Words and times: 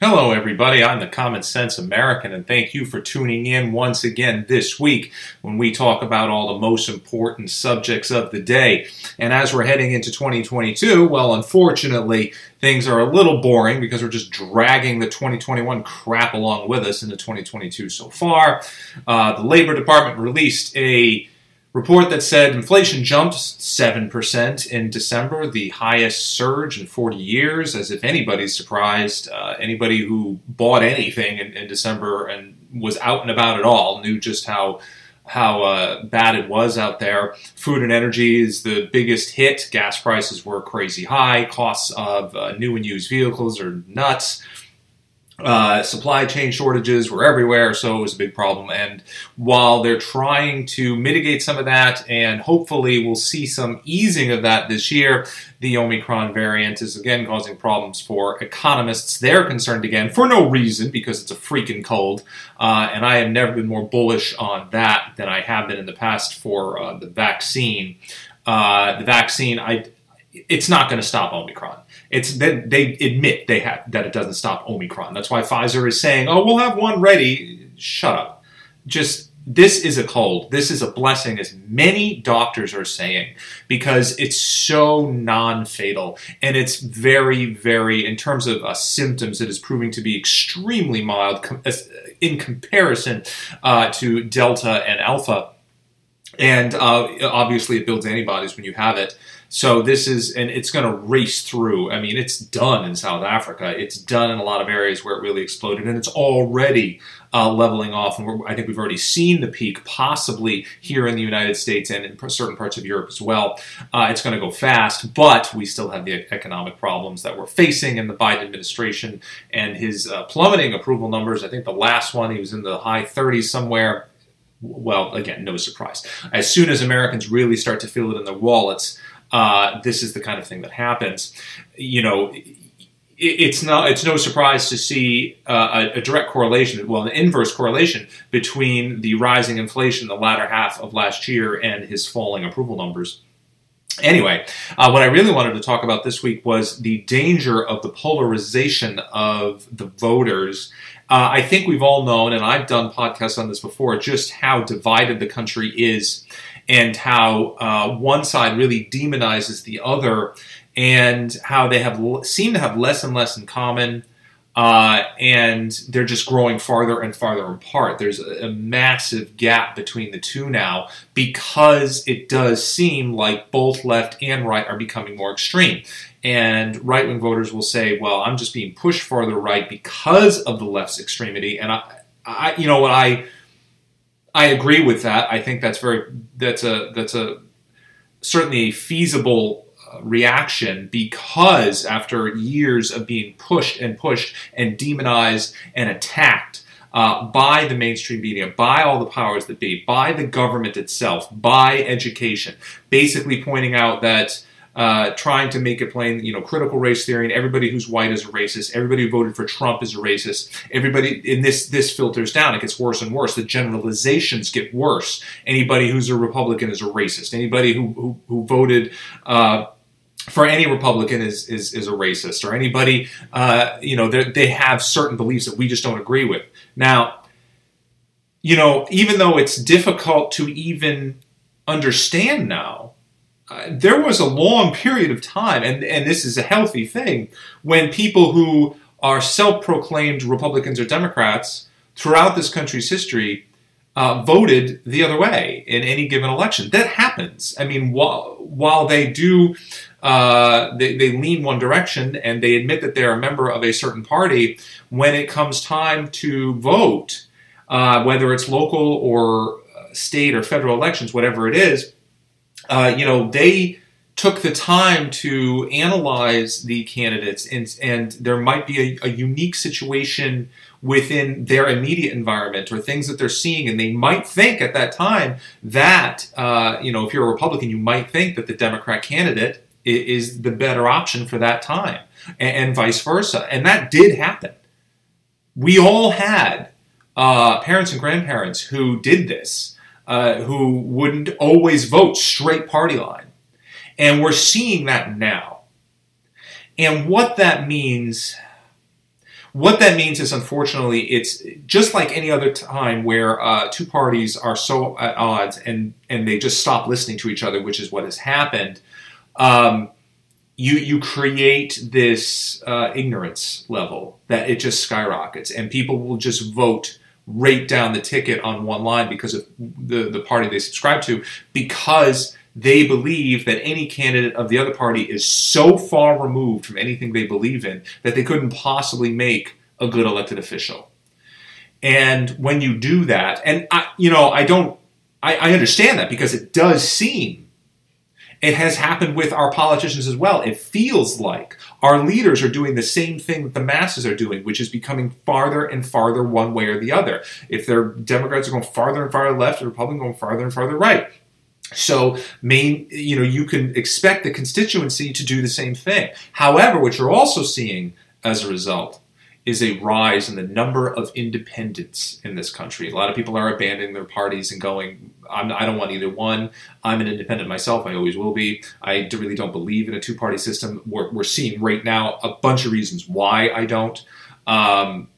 Hello, 0.00 0.30
everybody. 0.30 0.84
I'm 0.84 1.00
the 1.00 1.08
Common 1.08 1.42
Sense 1.42 1.76
American, 1.76 2.32
and 2.32 2.46
thank 2.46 2.72
you 2.72 2.84
for 2.84 3.00
tuning 3.00 3.46
in 3.46 3.72
once 3.72 4.04
again 4.04 4.46
this 4.46 4.78
week 4.78 5.10
when 5.42 5.58
we 5.58 5.72
talk 5.72 6.04
about 6.04 6.28
all 6.30 6.54
the 6.54 6.60
most 6.60 6.88
important 6.88 7.50
subjects 7.50 8.12
of 8.12 8.30
the 8.30 8.40
day. 8.40 8.86
And 9.18 9.32
as 9.32 9.52
we're 9.52 9.64
heading 9.64 9.90
into 9.90 10.12
2022, 10.12 11.08
well, 11.08 11.34
unfortunately, 11.34 12.32
things 12.60 12.86
are 12.86 13.00
a 13.00 13.12
little 13.12 13.40
boring 13.42 13.80
because 13.80 14.00
we're 14.00 14.08
just 14.08 14.30
dragging 14.30 15.00
the 15.00 15.08
2021 15.08 15.82
crap 15.82 16.32
along 16.32 16.68
with 16.68 16.84
us 16.84 17.02
into 17.02 17.16
2022 17.16 17.88
so 17.88 18.08
far. 18.08 18.62
Uh, 19.04 19.42
the 19.42 19.48
Labor 19.48 19.74
Department 19.74 20.20
released 20.20 20.76
a 20.76 21.28
report 21.78 22.10
that 22.10 22.22
said 22.22 22.56
inflation 22.56 23.04
jumped 23.04 23.36
7% 23.36 24.66
in 24.66 24.90
December, 24.90 25.46
the 25.46 25.68
highest 25.68 26.26
surge 26.26 26.80
in 26.80 26.88
40 26.88 27.16
years, 27.16 27.76
as 27.76 27.92
if 27.92 28.02
anybody's 28.02 28.56
surprised. 28.56 29.28
Uh, 29.30 29.54
anybody 29.60 30.04
who 30.04 30.40
bought 30.48 30.82
anything 30.82 31.38
in, 31.38 31.52
in, 31.52 31.68
December 31.68 32.26
and 32.26 32.56
was 32.74 32.98
out 32.98 33.22
and 33.22 33.30
about 33.30 33.58
at 33.58 33.64
all 33.64 34.02
knew 34.02 34.18
just 34.18 34.44
how. 34.46 34.80
How 35.24 35.62
uh, 35.62 36.04
bad 36.04 36.36
it 36.36 36.48
was 36.48 36.78
out 36.78 37.00
there. 37.00 37.34
Food 37.54 37.82
and 37.82 37.92
energy 37.92 38.40
is 38.40 38.62
the 38.62 38.88
biggest 38.94 39.34
hit. 39.34 39.68
Gas 39.70 40.00
prices 40.00 40.46
were 40.46 40.62
crazy 40.62 41.04
high. 41.04 41.44
Costs 41.44 41.90
of 41.98 42.34
uh, 42.34 42.52
new 42.52 42.76
and 42.76 42.86
used 42.86 43.10
vehicles 43.10 43.60
are 43.60 43.82
nuts. 43.86 44.42
Uh, 45.40 45.84
supply 45.84 46.26
chain 46.26 46.50
shortages 46.50 47.12
were 47.12 47.24
everywhere, 47.24 47.72
so 47.72 47.96
it 47.98 48.00
was 48.00 48.12
a 48.12 48.18
big 48.18 48.34
problem. 48.34 48.70
And 48.70 49.04
while 49.36 49.84
they're 49.84 50.00
trying 50.00 50.66
to 50.66 50.96
mitigate 50.96 51.44
some 51.44 51.58
of 51.58 51.64
that, 51.66 52.04
and 52.10 52.40
hopefully 52.40 53.06
we'll 53.06 53.14
see 53.14 53.46
some 53.46 53.80
easing 53.84 54.32
of 54.32 54.42
that 54.42 54.68
this 54.68 54.90
year, 54.90 55.26
the 55.60 55.76
Omicron 55.76 56.34
variant 56.34 56.82
is 56.82 56.96
again 56.96 57.24
causing 57.24 57.56
problems 57.56 58.00
for 58.00 58.42
economists. 58.42 59.20
They're 59.20 59.44
concerned 59.44 59.84
again 59.84 60.10
for 60.10 60.26
no 60.26 60.50
reason 60.50 60.90
because 60.90 61.22
it's 61.22 61.30
a 61.30 61.36
freaking 61.36 61.84
cold. 61.84 62.24
Uh, 62.58 62.90
and 62.92 63.06
I 63.06 63.18
have 63.18 63.30
never 63.30 63.52
been 63.52 63.68
more 63.68 63.88
bullish 63.88 64.34
on 64.38 64.68
that 64.72 65.12
than 65.16 65.28
I 65.28 65.42
have 65.42 65.68
been 65.68 65.78
in 65.78 65.86
the 65.86 65.92
past 65.92 66.34
for 66.34 66.82
uh, 66.82 66.98
the 66.98 67.06
vaccine. 67.06 67.96
Uh, 68.44 68.98
the 68.98 69.04
vaccine, 69.04 69.60
I 69.60 69.84
it's 70.32 70.68
not 70.68 70.90
going 70.90 71.00
to 71.00 71.06
stop 71.06 71.32
Omicron. 71.32 71.80
It's 72.10 72.38
they, 72.38 72.60
they 72.60 72.92
admit 72.94 73.46
they 73.46 73.60
have 73.60 73.90
that 73.90 74.06
it 74.06 74.12
doesn't 74.12 74.34
stop 74.34 74.68
Omicron. 74.68 75.14
That's 75.14 75.30
why 75.30 75.42
Pfizer 75.42 75.86
is 75.86 76.00
saying, 76.00 76.28
"Oh, 76.28 76.44
we'll 76.44 76.58
have 76.58 76.76
one 76.76 77.00
ready." 77.00 77.70
Shut 77.76 78.16
up. 78.16 78.44
Just 78.86 79.28
this 79.50 79.82
is 79.82 79.96
a 79.96 80.04
cold. 80.04 80.50
This 80.50 80.70
is 80.70 80.82
a 80.82 80.90
blessing, 80.90 81.38
as 81.38 81.56
many 81.66 82.16
doctors 82.16 82.74
are 82.74 82.84
saying, 82.84 83.34
because 83.66 84.14
it's 84.18 84.36
so 84.36 85.10
non-fatal 85.10 86.18
and 86.42 86.54
it's 86.54 86.80
very, 86.80 87.54
very, 87.54 88.04
in 88.04 88.14
terms 88.16 88.46
of 88.46 88.62
uh, 88.62 88.74
symptoms, 88.74 89.40
it 89.40 89.48
is 89.48 89.58
proving 89.58 89.90
to 89.92 90.02
be 90.02 90.18
extremely 90.18 91.02
mild 91.02 91.42
com- 91.42 91.62
in 92.20 92.38
comparison 92.38 93.22
uh, 93.62 93.90
to 93.92 94.22
Delta 94.22 94.86
and 94.86 95.00
Alpha. 95.00 95.52
And 96.38 96.74
uh, 96.74 97.08
obviously, 97.22 97.78
it 97.78 97.86
builds 97.86 98.04
antibodies 98.04 98.54
when 98.54 98.66
you 98.66 98.74
have 98.74 98.98
it. 98.98 99.16
So 99.50 99.80
this 99.80 100.06
is, 100.06 100.32
and 100.32 100.50
it's 100.50 100.70
going 100.70 100.84
to 100.84 100.98
race 101.06 101.42
through. 101.42 101.90
I 101.90 102.00
mean, 102.00 102.18
it's 102.18 102.38
done 102.38 102.84
in 102.84 102.94
South 102.94 103.24
Africa. 103.24 103.74
It's 103.76 103.96
done 103.96 104.30
in 104.30 104.38
a 104.38 104.42
lot 104.42 104.60
of 104.60 104.68
areas 104.68 105.04
where 105.04 105.16
it 105.16 105.22
really 105.22 105.40
exploded, 105.40 105.88
and 105.88 105.96
it's 105.96 106.08
already 106.08 107.00
uh, 107.32 107.50
leveling 107.50 107.94
off. 107.94 108.18
And 108.18 108.42
I 108.46 108.54
think 108.54 108.68
we've 108.68 108.78
already 108.78 108.98
seen 108.98 109.40
the 109.40 109.48
peak, 109.48 109.84
possibly 109.86 110.66
here 110.82 111.06
in 111.06 111.14
the 111.14 111.22
United 111.22 111.56
States 111.56 111.90
and 111.90 112.04
in 112.04 112.28
certain 112.28 112.56
parts 112.56 112.76
of 112.76 112.84
Europe 112.84 113.08
as 113.08 113.22
well. 113.22 113.58
Uh, 113.94 114.08
it's 114.10 114.22
going 114.22 114.34
to 114.34 114.40
go 114.40 114.50
fast, 114.50 115.14
but 115.14 115.52
we 115.54 115.64
still 115.64 115.88
have 115.90 116.04
the 116.04 116.30
economic 116.32 116.78
problems 116.78 117.22
that 117.22 117.38
we're 117.38 117.46
facing 117.46 117.96
in 117.96 118.06
the 118.06 118.14
Biden 118.14 118.42
administration 118.42 119.22
and 119.50 119.76
his 119.76 120.10
uh, 120.10 120.24
plummeting 120.24 120.74
approval 120.74 121.08
numbers. 121.08 121.42
I 121.42 121.48
think 121.48 121.64
the 121.64 121.72
last 121.72 122.12
one, 122.12 122.30
he 122.30 122.38
was 122.38 122.52
in 122.52 122.62
the 122.62 122.78
high 122.78 123.04
30s 123.04 123.44
somewhere 123.44 124.08
well, 124.60 125.14
again, 125.14 125.44
no 125.44 125.56
surprise. 125.56 126.04
As 126.32 126.50
soon 126.50 126.68
as 126.68 126.82
Americans 126.82 127.30
really 127.30 127.56
start 127.56 127.78
to 127.80 127.86
feel 127.86 128.10
it 128.10 128.18
in 128.18 128.24
their 128.24 128.34
wallets, 128.34 128.98
uh, 129.32 129.80
this 129.82 130.02
is 130.02 130.12
the 130.14 130.20
kind 130.20 130.38
of 130.38 130.46
thing 130.46 130.62
that 130.62 130.70
happens. 130.70 131.32
You 131.76 132.02
know, 132.02 132.34
it's 133.18 133.64
not 133.64 133.90
it's 133.90 134.04
no 134.04 134.16
surprise 134.16 134.68
to 134.68 134.78
see 134.78 135.36
uh, 135.46 135.90
a, 135.94 135.98
a, 135.98 136.00
direct 136.00 136.30
correlation, 136.30 136.86
well, 136.86 137.02
an 137.02 137.08
inverse 137.08 137.52
correlation 137.52 138.06
between 138.30 139.00
the 139.00 139.14
rising 139.14 139.58
inflation 139.58 140.04
in 140.04 140.08
the 140.08 140.22
latter 140.22 140.46
half 140.46 140.80
of 140.80 140.94
last 140.94 141.26
year 141.26 141.60
and 141.60 141.84
his 141.84 142.06
falling 142.06 142.44
approval 142.44 142.76
numbers. 142.76 143.22
Anyway, 144.02 144.46
uh, 144.76 144.90
what 144.90 145.02
I 145.02 145.06
really 145.06 145.32
wanted 145.32 145.54
to 145.54 145.60
talk 145.60 145.82
about 145.82 146.04
this 146.04 146.22
week 146.22 146.44
was 146.44 146.78
the 146.78 146.98
danger 147.02 147.66
of 147.66 147.82
the 147.82 147.88
polarization 147.88 149.00
of 149.12 149.66
the 149.76 149.86
voters. 149.86 150.72
Uh, 151.10 151.30
I 151.32 151.42
think 151.42 151.66
we've 151.66 151.82
all 151.82 152.04
known, 152.04 152.32
and 152.32 152.44
I've 152.44 152.68
done 152.68 152.92
podcasts 152.92 153.38
on 153.38 153.48
this 153.48 153.58
before, 153.58 153.96
just 153.98 154.30
how 154.30 154.62
divided 154.62 155.18
the 155.18 155.26
country 155.26 155.70
is 155.70 156.24
and 156.68 156.96
how 156.96 157.56
uh, 157.58 157.96
one 157.96 158.24
side 158.24 158.58
really 158.58 158.84
demonizes 158.84 159.64
the 159.64 159.80
other, 159.82 160.34
and 160.76 161.36
how 161.44 161.68
they 161.68 161.78
have 161.78 162.00
seem 162.26 162.52
to 162.52 162.58
have 162.58 162.76
less 162.76 163.02
and 163.02 163.14
less 163.14 163.36
in 163.36 163.46
common, 163.46 164.04
uh, 164.54 165.04
and 165.18 165.70
they're 165.88 166.04
just 166.04 166.26
growing 166.26 166.58
farther 166.58 167.00
and 167.00 167.14
farther 167.16 167.46
apart. 167.46 167.98
There's 167.98 168.20
a, 168.20 168.46
a 168.46 168.50
massive 168.50 169.36
gap 169.36 169.76
between 169.76 170.10
the 170.10 170.18
two 170.18 170.50
now 170.50 170.88
because 171.14 172.06
it 172.06 172.28
does 172.28 172.66
seem 172.66 173.12
like 173.12 173.50
both 173.50 173.84
left 173.84 174.22
and 174.22 174.46
right 174.46 174.66
are 174.66 174.76
becoming 174.76 175.16
more 175.16 175.32
extreme. 175.32 175.84
And 176.24 176.84
right 176.84 177.06
wing 177.06 177.20
voters 177.20 177.52
will 177.52 177.62
say, 177.62 177.98
"Well, 177.98 178.20
I'm 178.20 178.36
just 178.36 178.52
being 178.52 178.74
pushed 178.74 179.02
farther 179.02 179.36
right 179.36 179.68
because 179.68 180.40
of 180.42 180.58
the 180.58 180.64
left's 180.64 181.00
extremity," 181.00 181.58
and 181.58 181.72
I, 181.72 182.00
I 182.26 182.54
you 182.56 182.66
know 182.66 182.80
what 182.80 182.90
I 182.90 183.26
I 184.34 184.46
agree 184.46 184.84
with 184.84 185.02
that. 185.02 185.32
I 185.32 185.40
think 185.40 185.60
that's 185.60 185.78
very 185.78 186.12
that's 186.38 186.64
a 186.64 186.92
that's 186.94 187.14
a 187.14 187.38
certainly 188.20 188.68
a 188.68 188.70
feasible 188.70 189.66
uh, 189.92 190.00
reaction 190.02 190.88
because 190.90 191.84
after 191.84 192.28
years 192.28 192.90
of 192.90 193.06
being 193.06 193.34
pushed 193.38 193.80
and 193.80 193.98
pushed 193.98 194.34
and 194.54 194.78
demonized 194.78 195.54
and 195.74 195.88
attacked 195.88 196.64
uh, 196.92 197.24
by 197.26 197.66
the 197.68 197.74
mainstream 197.74 198.20
media, 198.20 198.52
by 198.56 198.82
all 198.82 198.98
the 198.98 199.06
powers 199.06 199.46
that 199.46 199.60
be, 199.60 199.84
by 199.86 200.12
the 200.12 200.26
government 200.26 200.76
itself, 200.76 201.28
by 201.30 201.82
education, 201.82 202.56
basically 202.90 203.42
pointing 203.42 203.74
out 203.74 204.00
that 204.02 204.44
uh, 204.78 205.10
trying 205.16 205.50
to 205.50 205.58
make 205.58 205.80
it 205.80 205.92
plain, 205.92 206.24
you 206.24 206.32
know, 206.32 206.40
critical 206.40 206.78
race 206.78 207.04
theory, 207.04 207.24
and 207.24 207.32
everybody 207.32 207.68
who's 207.68 207.88
white 207.88 208.12
is 208.12 208.24
a 208.24 208.28
racist. 208.28 208.76
Everybody 208.76 209.02
who 209.02 209.10
voted 209.10 209.34
for 209.34 209.44
Trump 209.44 209.82
is 209.82 209.92
a 209.94 209.98
racist. 209.98 210.50
Everybody 210.70 211.20
in 211.28 211.42
this 211.42 211.66
this 211.66 211.94
filters 211.94 212.32
down. 212.32 212.54
It 212.54 212.60
gets 212.60 212.78
worse 212.78 213.02
and 213.02 213.12
worse. 213.12 213.34
The 213.34 213.42
generalizations 213.42 214.52
get 214.52 214.72
worse. 214.72 215.20
Anybody 215.48 215.90
who's 215.90 216.08
a 216.08 216.16
Republican 216.16 216.70
is 216.70 216.80
a 216.80 216.84
racist. 216.84 217.34
Anybody 217.34 217.74
who 217.74 217.88
who, 217.92 218.20
who 218.28 218.46
voted. 218.46 218.92
Uh, 219.26 219.66
for 220.30 220.46
any 220.46 220.66
Republican 220.70 221.22
is, 221.22 221.48
is, 221.48 221.72
is 221.72 221.88
a 221.88 221.92
racist, 221.92 222.46
or 222.46 222.54
anybody, 222.54 223.08
uh, 223.32 223.78
you 223.80 223.96
know, 223.96 224.10
they 224.10 224.48
have 224.48 224.82
certain 224.82 225.16
beliefs 225.16 225.46
that 225.46 225.56
we 225.56 225.66
just 225.66 225.82
don't 225.82 225.98
agree 225.98 226.26
with. 226.26 226.42
Now, 226.76 227.22
you 228.42 228.54
know, 228.54 228.86
even 228.90 229.18
though 229.18 229.38
it's 229.38 229.56
difficult 229.56 230.30
to 230.32 230.48
even 230.48 231.20
understand 231.66 232.46
now, 232.46 232.92
there 233.68 234.00
was 234.00 234.20
a 234.20 234.26
long 234.26 234.74
period 234.74 235.10
of 235.10 235.22
time, 235.22 235.62
and, 235.62 235.82
and 235.84 236.06
this 236.06 236.24
is 236.24 236.36
a 236.36 236.42
healthy 236.42 236.86
thing, 236.86 237.28
when 237.62 237.90
people 237.90 238.32
who 238.32 238.76
are 239.00 239.20
self 239.20 239.64
proclaimed 239.64 240.22
Republicans 240.22 240.78
or 240.80 240.84
Democrats 240.84 241.68
throughout 241.96 242.36
this 242.36 242.50
country's 242.50 242.90
history 242.90 243.46
uh, 243.96 244.22
voted 244.22 244.80
the 244.84 245.02
other 245.02 245.18
way 245.18 245.64
in 245.66 245.82
any 245.82 246.06
given 246.06 246.30
election. 246.30 246.70
That 246.70 246.86
happens. 246.86 247.54
I 247.58 247.64
mean, 247.64 247.90
while, 247.90 248.36
while 248.38 248.86
they 248.86 249.08
do, 249.10 249.56
uh, 250.02 250.76
they, 250.76 250.96
they 250.96 251.16
lean 251.16 251.42
one 251.42 251.58
direction 251.58 252.14
and 252.14 252.40
they 252.40 252.54
admit 252.54 252.80
that 252.82 252.94
they're 252.94 253.12
a 253.12 253.18
member 253.18 253.48
of 253.50 253.64
a 253.64 253.72
certain 253.72 254.04
party, 254.04 254.60
when 254.90 255.16
it 255.16 255.28
comes 255.28 255.60
time 255.60 256.08
to 256.08 256.54
vote, 256.60 257.26
uh, 257.68 258.04
whether 258.04 258.32
it's 258.32 258.48
local 258.48 258.78
or 258.78 259.60
uh, 259.76 259.92
state 259.92 260.34
or 260.34 260.44
federal 260.44 260.76
elections, 260.76 261.12
whatever 261.12 261.48
it 261.48 261.56
is, 261.56 261.92
uh, 262.68 262.94
you 262.96 263.04
know, 263.04 263.30
they 263.30 263.80
took 264.18 264.42
the 264.42 264.50
time 264.50 265.10
to 265.10 265.68
analyze 265.68 266.64
the 266.64 266.82
candidates, 266.84 267.46
and, 267.46 267.78
and 267.80 268.12
there 268.12 268.36
might 268.36 268.66
be 268.66 268.98
a, 269.00 269.06
a, 269.06 269.08
unique 269.08 269.54
situation 269.54 270.50
within 270.82 271.44
their 271.44 271.68
immediate 271.68 272.12
environment 272.12 272.72
or 272.72 272.78
things 272.78 273.06
that 273.06 273.16
they're 273.16 273.28
seeing, 273.28 273.68
and 273.68 273.78
they 273.78 273.92
might 273.92 274.26
think 274.26 274.60
at 274.60 274.74
that 274.74 274.90
time 274.90 275.36
that, 275.62 276.28
uh, 276.36 276.78
you 276.82 276.90
know, 276.90 277.06
if 277.06 277.14
you're 277.14 277.24
a 277.24 277.30
Republican, 277.30 277.70
you 277.70 277.78
might 277.78 278.10
think 278.10 278.34
that 278.34 278.48
the 278.48 278.54
Democrat 278.54 279.02
candidate 279.02 279.64
is 279.84 280.42
the 280.42 280.50
better 280.50 280.88
option 280.88 281.24
for 281.24 281.38
that 281.38 281.62
time, 281.62 282.00
and, 282.40 282.56
and 282.56 282.74
vice 282.74 283.00
versa. 283.00 283.46
And 283.52 283.64
that 283.66 283.88
did 283.88 284.16
happen. 284.16 284.52
We 285.54 285.78
all 285.78 286.10
had 286.10 286.70
uh, 287.16 287.60
parents 287.60 287.92
and 287.92 288.00
grandparents 288.00 288.62
who 288.62 289.00
did 289.00 289.28
this 289.28 289.77
uh, 290.08 290.40
who 290.40 290.80
wouldn't 290.80 291.28
always 291.38 291.84
vote 291.84 292.16
straight 292.16 292.66
party 292.66 292.96
line. 292.96 293.26
And 293.98 294.22
we're 294.22 294.32
seeing 294.32 294.86
that 294.86 295.16
now. 295.16 295.60
And 296.78 297.08
what 297.08 297.36
that 297.36 297.68
means, 297.68 298.34
what 299.52 299.80
that 299.80 299.96
means 299.98 300.18
is, 300.18 300.32
unfortunately, 300.32 301.10
it's 301.10 301.42
just 301.66 301.92
like 301.92 302.16
any 302.16 302.30
other 302.30 302.50
time 302.52 303.04
where 303.04 303.38
uh, 303.38 303.68
two 303.70 303.84
parties 303.84 304.34
are 304.34 304.56
so 304.56 304.98
at 304.98 305.16
odds 305.16 305.58
and 305.58 305.92
and 306.08 306.26
they 306.26 306.38
just 306.38 306.60
stop 306.60 306.86
listening 306.86 307.18
to 307.18 307.28
each 307.28 307.42
other, 307.42 307.60
which 307.60 307.78
is 307.78 307.92
what 307.92 308.04
has 308.04 308.18
happened. 308.18 308.80
Um, 309.36 309.90
you 310.56 310.74
you 310.74 311.00
create 311.00 311.80
this 311.90 312.62
uh, 312.66 312.92
ignorance 312.94 313.66
level 313.68 314.20
that 314.28 314.48
it 314.48 314.58
just 314.60 314.82
skyrockets, 314.82 315.50
and 315.50 315.70
people 315.70 315.98
will 315.98 316.16
just 316.16 316.54
vote 316.54 316.97
rate 317.28 317.68
down 317.68 317.92
the 317.92 318.00
ticket 318.00 318.40
on 318.40 318.64
one 318.64 318.82
line 318.82 319.08
because 319.08 319.34
of 319.34 319.46
the 319.58 320.08
the 320.10 320.20
party 320.20 320.48
they 320.48 320.58
subscribe 320.58 321.02
to 321.02 321.22
because 321.52 322.36
they 322.56 322.86
believe 322.86 323.44
that 323.44 323.62
any 323.62 323.86
candidate 323.86 324.34
of 324.34 324.48
the 324.48 324.58
other 324.58 324.74
party 324.74 325.02
is 325.02 325.24
so 325.24 325.76
far 325.78 326.20
removed 326.20 326.66
from 326.66 326.78
anything 326.78 327.12
they 327.12 327.26
believe 327.26 327.64
in 327.64 327.82
that 328.02 328.14
they 328.14 328.24
couldn't 328.24 328.50
possibly 328.50 329.12
make 329.12 329.56
a 329.78 329.86
good 329.86 330.06
elected 330.06 330.38
official. 330.38 330.90
And 331.82 332.30
when 332.30 332.60
you 332.60 332.76
do 332.76 333.04
that, 333.04 333.40
and 333.44 333.68
I, 333.70 333.92
you 333.96 334.10
know, 334.10 334.30
I 334.30 334.44
don't, 334.44 334.78
I, 335.22 335.36
I 335.36 335.52
understand 335.52 335.98
that 335.98 336.10
because 336.10 336.34
it 336.34 336.52
does 336.52 336.86
seem 336.86 337.47
it 338.40 338.54
has 338.54 338.76
happened 338.76 339.16
with 339.16 339.32
our 339.32 339.50
politicians 339.50 340.06
as 340.06 340.16
well. 340.16 340.42
It 340.42 340.58
feels 340.58 341.20
like 341.20 341.56
our 341.82 342.04
leaders 342.04 342.42
are 342.42 342.48
doing 342.48 342.74
the 342.74 342.82
same 342.82 343.18
thing 343.18 343.44
that 343.44 343.54
the 343.54 343.60
masses 343.60 344.06
are 344.06 344.14
doing, 344.14 344.44
which 344.44 344.60
is 344.60 344.68
becoming 344.68 345.10
farther 345.10 345.64
and 345.64 345.86
farther 345.86 346.22
one 346.22 346.54
way 346.54 346.66
or 346.66 346.78
the 346.78 346.92
other. 346.92 347.22
If 347.48 347.66
they're 347.66 347.84
Democrats 347.84 348.48
are 348.48 348.52
going 348.52 348.62
farther 348.62 349.02
and 349.02 349.12
farther 349.12 349.36
left, 349.36 349.60
the 349.60 349.66
Republicans 349.66 350.00
going 350.00 350.14
farther 350.14 350.44
and 350.44 350.54
farther 350.54 350.76
right. 350.76 351.10
So, 351.74 352.16
main, 352.40 352.88
you 352.90 353.16
know, 353.16 353.22
you 353.22 353.44
can 353.44 353.76
expect 353.76 354.24
the 354.24 354.30
constituency 354.30 355.12
to 355.12 355.24
do 355.24 355.42
the 355.42 355.48
same 355.48 355.74
thing. 355.74 356.10
However, 356.32 356.78
what 356.78 356.96
you're 356.96 357.10
also 357.10 357.42
seeing 357.42 357.92
as 358.24 358.44
a 358.44 358.48
result 358.48 359.00
is 359.46 359.62
a 359.62 359.78
rise 359.78 360.28
in 360.28 360.36
the 360.36 360.42
number 360.42 360.92
of 360.92 361.10
independents 361.14 362.20
in 362.22 362.34
this 362.34 362.50
country. 362.50 362.90
A 362.90 362.94
lot 362.94 363.08
of 363.08 363.16
people 363.16 363.36
are 363.36 363.52
abandoning 363.52 363.94
their 363.94 364.04
parties 364.04 364.52
and 364.52 364.60
going, 364.60 365.14
I'm, 365.30 365.50
I 365.50 365.60
do 365.60 365.72
not 365.72 365.78
want 365.78 365.90
either 365.92 366.10
one. 366.10 366.50
I'm 366.84 367.00
an 367.00 367.08
independent 367.08 367.48
myself. 367.48 367.86
I 367.86 367.94
always 367.94 368.16
will 368.16 368.34
be. 368.34 368.62
I 368.82 369.08
really 369.12 369.34
don't 369.34 369.52
believe 369.52 369.88
in 369.88 369.94
a 369.94 370.00
two 370.00 370.14
party 370.14 370.36
system. 370.36 370.82
We're, 370.86 371.10
we're, 371.12 371.24
seeing 371.24 371.60
right 371.60 371.82
now 371.82 372.18
a 372.22 372.34
bunch 372.34 372.66
of 372.66 372.72
reasons 372.72 373.08
why 373.08 373.50
I 373.50 373.64
don't. 373.64 374.04
Um, 374.46 375.08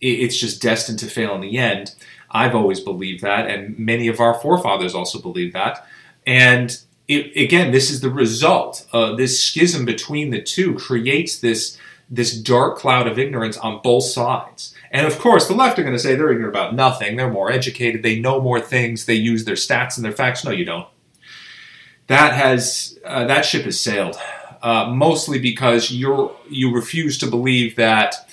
it, 0.00 0.20
it's 0.20 0.38
just 0.38 0.60
destined 0.60 0.98
to 0.98 1.06
fail 1.06 1.34
in 1.34 1.40
the 1.40 1.56
end. 1.56 1.94
I've 2.30 2.54
always 2.54 2.80
believed 2.80 3.22
that, 3.22 3.48
and 3.48 3.78
many 3.78 4.08
of 4.08 4.20
our 4.20 4.34
forefathers 4.34 4.94
also 4.94 5.20
believed 5.20 5.54
that. 5.54 5.86
And 6.26 6.78
it, 7.08 7.36
again, 7.36 7.72
this 7.72 7.90
is 7.90 8.00
the 8.00 8.10
result. 8.10 8.86
Uh, 8.92 9.14
this 9.14 9.40
schism 9.40 9.84
between 9.84 10.30
the 10.30 10.42
two 10.42 10.74
creates 10.74 11.38
this 11.38 11.78
this 12.12 12.36
dark 12.36 12.76
cloud 12.76 13.08
of 13.08 13.18
ignorance 13.18 13.56
on 13.56 13.80
both 13.82 14.04
sides. 14.04 14.74
And 14.90 15.06
of 15.06 15.18
course, 15.18 15.48
the 15.48 15.54
left 15.54 15.78
are 15.78 15.82
going 15.82 15.94
to 15.94 15.98
say 15.98 16.14
they're 16.14 16.30
ignorant 16.30 16.54
about 16.54 16.74
nothing. 16.74 17.16
They're 17.16 17.30
more 17.30 17.50
educated. 17.50 18.02
They 18.02 18.20
know 18.20 18.38
more 18.38 18.60
things. 18.60 19.06
They 19.06 19.14
use 19.14 19.46
their 19.46 19.54
stats 19.54 19.96
and 19.96 20.04
their 20.04 20.12
facts. 20.12 20.44
No, 20.44 20.50
you 20.50 20.66
don't. 20.66 20.86
That 22.08 22.34
has 22.34 22.98
uh, 23.04 23.24
that 23.24 23.46
ship 23.46 23.64
has 23.64 23.80
sailed. 23.80 24.16
Uh, 24.60 24.90
mostly 24.94 25.38
because 25.38 25.90
you 25.90 26.32
you 26.50 26.72
refuse 26.72 27.16
to 27.18 27.26
believe 27.26 27.76
that. 27.76 28.28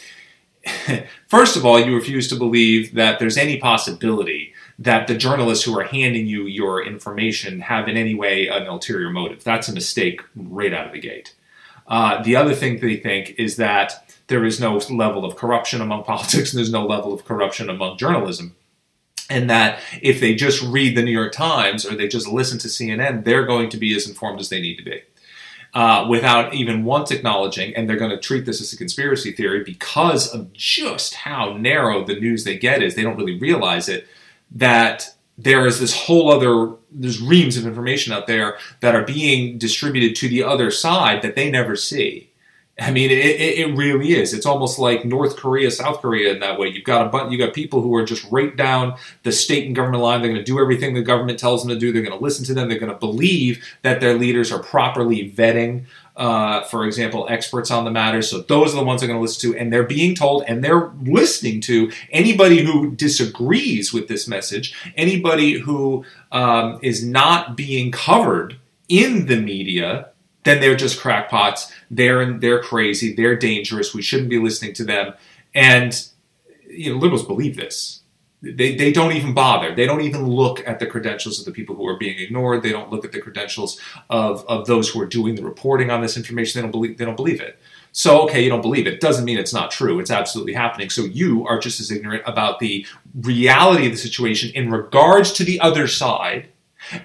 first 1.27 1.55
of 1.55 1.65
all, 1.65 1.79
you 1.79 1.95
refuse 1.95 2.27
to 2.27 2.35
believe 2.35 2.93
that 2.95 3.17
there's 3.17 3.37
any 3.37 3.57
possibility 3.57 4.53
that 4.77 5.07
the 5.07 5.15
journalists 5.15 5.63
who 5.63 5.77
are 5.79 5.85
handing 5.85 6.27
you 6.27 6.43
your 6.43 6.85
information 6.85 7.61
have 7.61 7.87
in 7.87 7.95
any 7.95 8.13
way 8.13 8.47
an 8.47 8.67
ulterior 8.67 9.09
motive. 9.09 9.43
That's 9.43 9.69
a 9.69 9.73
mistake 9.73 10.21
right 10.35 10.73
out 10.73 10.87
of 10.87 10.91
the 10.91 10.99
gate. 10.99 11.33
Uh, 11.89 12.21
the 12.21 12.35
other 12.35 12.53
thing 12.53 12.79
they 12.79 12.95
think 12.95 13.33
is 13.37 13.55
that 13.57 14.13
there 14.27 14.45
is 14.45 14.59
no 14.59 14.77
level 14.89 15.25
of 15.25 15.35
corruption 15.35 15.81
among 15.81 16.03
politics 16.05 16.53
and 16.53 16.57
there's 16.57 16.71
no 16.71 16.85
level 16.85 17.11
of 17.13 17.25
corruption 17.25 17.69
among 17.69 17.97
journalism. 17.97 18.55
And 19.31 19.49
that 19.49 19.79
if 20.01 20.19
they 20.19 20.33
just 20.33 20.63
read 20.63 20.95
the 20.95 21.03
New 21.03 21.11
York 21.11 21.33
Times 21.33 21.85
or 21.85 21.95
they 21.95 22.07
just 22.07 22.27
listen 22.27 22.57
to 22.59 22.67
CNN, 22.67 23.25
they're 23.25 23.45
going 23.45 23.69
to 23.69 23.77
be 23.77 23.95
as 23.95 24.07
informed 24.07 24.39
as 24.39 24.49
they 24.49 24.61
need 24.61 24.77
to 24.77 24.83
be. 24.83 25.01
Uh, 25.71 26.07
without 26.09 26.51
even 26.55 26.83
once 26.83 27.11
acknowledging, 27.11 27.75
and 27.75 27.87
they're 27.87 27.95
going 27.95 28.09
to 28.09 28.17
treat 28.17 28.43
this 28.43 28.59
as 28.59 28.73
a 28.73 28.77
conspiracy 28.77 29.31
theory 29.31 29.63
because 29.63 30.33
of 30.33 30.51
just 30.51 31.13
how 31.13 31.55
narrow 31.57 32.03
the 32.03 32.19
news 32.19 32.43
they 32.43 32.57
get 32.57 32.81
is. 32.81 32.95
They 32.95 33.03
don't 33.03 33.17
really 33.17 33.37
realize 33.37 33.87
it 33.87 34.07
that 34.49 35.13
there 35.39 35.65
is 35.65 35.79
this 35.79 35.95
whole 35.95 36.29
other 36.29 36.75
there's 36.91 37.21
reams 37.21 37.55
of 37.55 37.65
information 37.65 38.11
out 38.11 38.27
there 38.27 38.57
that 38.81 38.95
are 38.95 39.03
being 39.03 39.57
distributed 39.57 40.15
to 40.15 40.27
the 40.27 40.43
other 40.43 40.69
side 40.69 41.21
that 41.21 41.35
they 41.35 41.49
never 41.49 41.75
see. 41.75 42.28
I 42.79 42.91
mean, 42.91 43.11
it, 43.11 43.17
it, 43.17 43.75
really 43.75 44.13
is. 44.13 44.33
It's 44.33 44.45
almost 44.45 44.79
like 44.79 45.05
North 45.05 45.35
Korea, 45.35 45.69
South 45.71 46.01
Korea 46.01 46.33
in 46.33 46.39
that 46.39 46.59
way. 46.59 46.69
You've 46.69 46.83
got 46.83 47.05
a 47.05 47.09
bunch, 47.09 47.31
you 47.31 47.37
got 47.37 47.53
people 47.53 47.81
who 47.81 47.93
are 47.95 48.05
just 48.05 48.25
right 48.31 48.55
down 48.55 48.95
the 49.23 49.31
state 49.31 49.65
and 49.65 49.75
government 49.75 50.03
line. 50.03 50.21
They're 50.21 50.31
going 50.31 50.43
to 50.43 50.51
do 50.51 50.59
everything 50.59 50.93
the 50.93 51.01
government 51.01 51.39
tells 51.39 51.63
them 51.63 51.69
to 51.69 51.79
do. 51.79 51.91
They're 51.91 52.01
going 52.01 52.17
to 52.17 52.23
listen 52.23 52.45
to 52.45 52.53
them. 52.53 52.69
They're 52.69 52.79
going 52.79 52.91
to 52.91 52.97
believe 52.97 53.65
that 53.81 53.99
their 53.99 54.13
leaders 54.15 54.51
are 54.51 54.61
properly 54.61 55.31
vetting 55.31 55.85
uh, 56.19 56.63
for 56.65 56.85
example, 56.85 57.25
experts 57.29 57.71
on 57.71 57.85
the 57.85 57.91
matter. 57.91 58.21
So 58.21 58.41
those 58.41 58.73
are 58.73 58.77
the 58.77 58.83
ones 58.83 58.99
they're 58.99 59.07
going 59.07 59.17
to 59.17 59.21
listen 59.21 59.53
to, 59.53 59.57
and 59.57 59.71
they're 59.71 59.83
being 59.83 60.15
told 60.15 60.43
and 60.47 60.61
they're 60.61 60.91
listening 61.01 61.61
to 61.61 61.91
anybody 62.11 62.61
who 62.61 62.91
disagrees 62.91 63.93
with 63.93 64.09
this 64.09 64.27
message, 64.27 64.75
anybody 64.97 65.59
who 65.59 66.03
um, 66.33 66.77
is 66.83 67.05
not 67.05 67.55
being 67.55 67.91
covered 67.91 68.59
in 68.89 69.27
the 69.27 69.37
media. 69.37 70.09
Then 70.49 70.61
they're 70.61 70.75
just 70.75 70.99
crackpots. 70.99 71.71
They're 71.91 72.33
they're 72.33 72.63
crazy. 72.63 73.13
They're 73.13 73.35
dangerous. 73.35 73.93
We 73.93 74.01
shouldn't 74.01 74.29
be 74.29 74.39
listening 74.39 74.73
to 74.73 74.83
them. 74.83 75.13
And 75.53 76.07
you 76.67 76.91
know, 76.91 76.99
liberals 76.99 77.25
believe 77.25 77.55
this 77.55 77.99
they, 78.41 78.75
they 78.75 78.91
don't 78.91 79.11
even 79.11 79.33
bother. 79.33 79.75
They 79.75 79.85
don't 79.85 80.01
even 80.01 80.25
look 80.25 80.65
at 80.65 80.79
the 80.79 80.85
credentials 80.85 81.39
of 81.39 81.45
the 81.45 81.51
people 81.51 81.75
who 81.75 81.85
are 81.87 81.97
being 81.97 82.17
ignored. 82.19 82.63
They 82.63 82.71
don't 82.71 82.89
look 82.89 83.03
at 83.03 83.11
the 83.11 83.19
credentials 83.19 83.79
of, 84.09 84.45
of 84.47 84.65
those 84.65 84.89
who 84.89 85.01
are 85.01 85.05
doing 85.05 85.35
the 85.35 85.43
reporting 85.43 85.91
on 85.91 86.01
this 86.01 86.15
information. 86.15 86.59
They 86.59 86.63
don't 86.63 86.71
believe 86.71 86.97
they 86.97 87.05
don't 87.05 87.17
believe 87.17 87.41
it. 87.41 87.59
So 87.91 88.21
okay, 88.23 88.41
you 88.41 88.49
don't 88.49 88.61
believe 88.61 88.87
it. 88.87 89.01
Doesn't 89.01 89.25
mean 89.25 89.37
it's 89.37 89.53
not 89.53 89.71
true. 89.71 89.99
It's 89.99 90.11
absolutely 90.11 90.53
happening. 90.53 90.89
So 90.89 91.03
you 91.03 91.45
are 91.47 91.59
just 91.59 91.79
as 91.79 91.91
ignorant 91.91 92.23
about 92.25 92.59
the 92.59 92.85
reality 93.21 93.85
of 93.87 93.91
the 93.91 93.97
situation 93.97 94.51
in 94.55 94.71
regards 94.71 95.31
to 95.33 95.43
the 95.43 95.59
other 95.59 95.87
side 95.87 96.49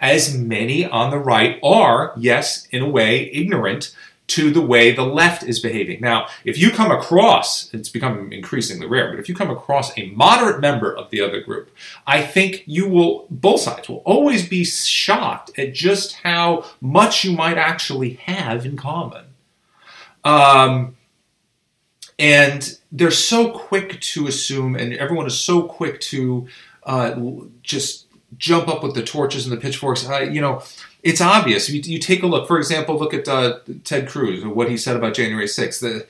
as 0.00 0.36
many 0.36 0.84
on 0.84 1.10
the 1.10 1.18
right 1.18 1.58
are, 1.62 2.12
yes, 2.16 2.66
in 2.70 2.82
a 2.82 2.88
way, 2.88 3.30
ignorant 3.32 3.94
to 4.26 4.50
the 4.50 4.60
way 4.60 4.90
the 4.90 5.04
left 5.04 5.42
is 5.42 5.60
behaving. 5.60 6.00
Now, 6.00 6.28
if 6.44 6.56
you 6.56 6.70
come 6.70 6.90
across, 6.90 7.72
it's 7.74 7.90
become 7.90 8.32
increasingly 8.32 8.86
rare, 8.86 9.10
but 9.10 9.20
if 9.20 9.28
you 9.28 9.34
come 9.34 9.50
across 9.50 9.96
a 9.98 10.10
moderate 10.10 10.60
member 10.60 10.96
of 10.96 11.10
the 11.10 11.20
other 11.20 11.42
group, 11.42 11.70
I 12.06 12.22
think 12.22 12.62
you 12.64 12.88
will, 12.88 13.26
both 13.30 13.60
sides 13.60 13.88
will 13.88 14.02
always 14.06 14.48
be 14.48 14.64
shocked 14.64 15.58
at 15.58 15.74
just 15.74 16.14
how 16.22 16.64
much 16.80 17.24
you 17.24 17.32
might 17.32 17.58
actually 17.58 18.14
have 18.14 18.64
in 18.64 18.76
common. 18.76 19.26
Um, 20.24 20.96
and 22.18 22.78
they're 22.90 23.10
so 23.10 23.50
quick 23.50 24.00
to 24.00 24.26
assume, 24.26 24.74
and 24.74 24.94
everyone 24.94 25.26
is 25.26 25.38
so 25.38 25.64
quick 25.64 26.00
to 26.00 26.48
uh, 26.84 27.20
just 27.62 28.03
jump 28.38 28.68
up 28.68 28.82
with 28.82 28.94
the 28.94 29.02
torches 29.02 29.46
and 29.46 29.52
the 29.56 29.60
pitchforks. 29.60 30.08
Uh, 30.08 30.20
you 30.20 30.40
know, 30.40 30.62
it's 31.02 31.20
obvious. 31.20 31.68
You, 31.68 31.80
you, 31.80 31.98
take 31.98 32.22
a 32.22 32.26
look. 32.26 32.48
For 32.48 32.58
example, 32.58 32.98
look 32.98 33.14
at 33.14 33.28
uh, 33.28 33.58
Ted 33.84 34.08
Cruz 34.08 34.42
and 34.42 34.54
what 34.54 34.70
he 34.70 34.76
said 34.76 34.96
about 34.96 35.14
January 35.14 35.46
6th. 35.46 35.80
The 35.80 36.06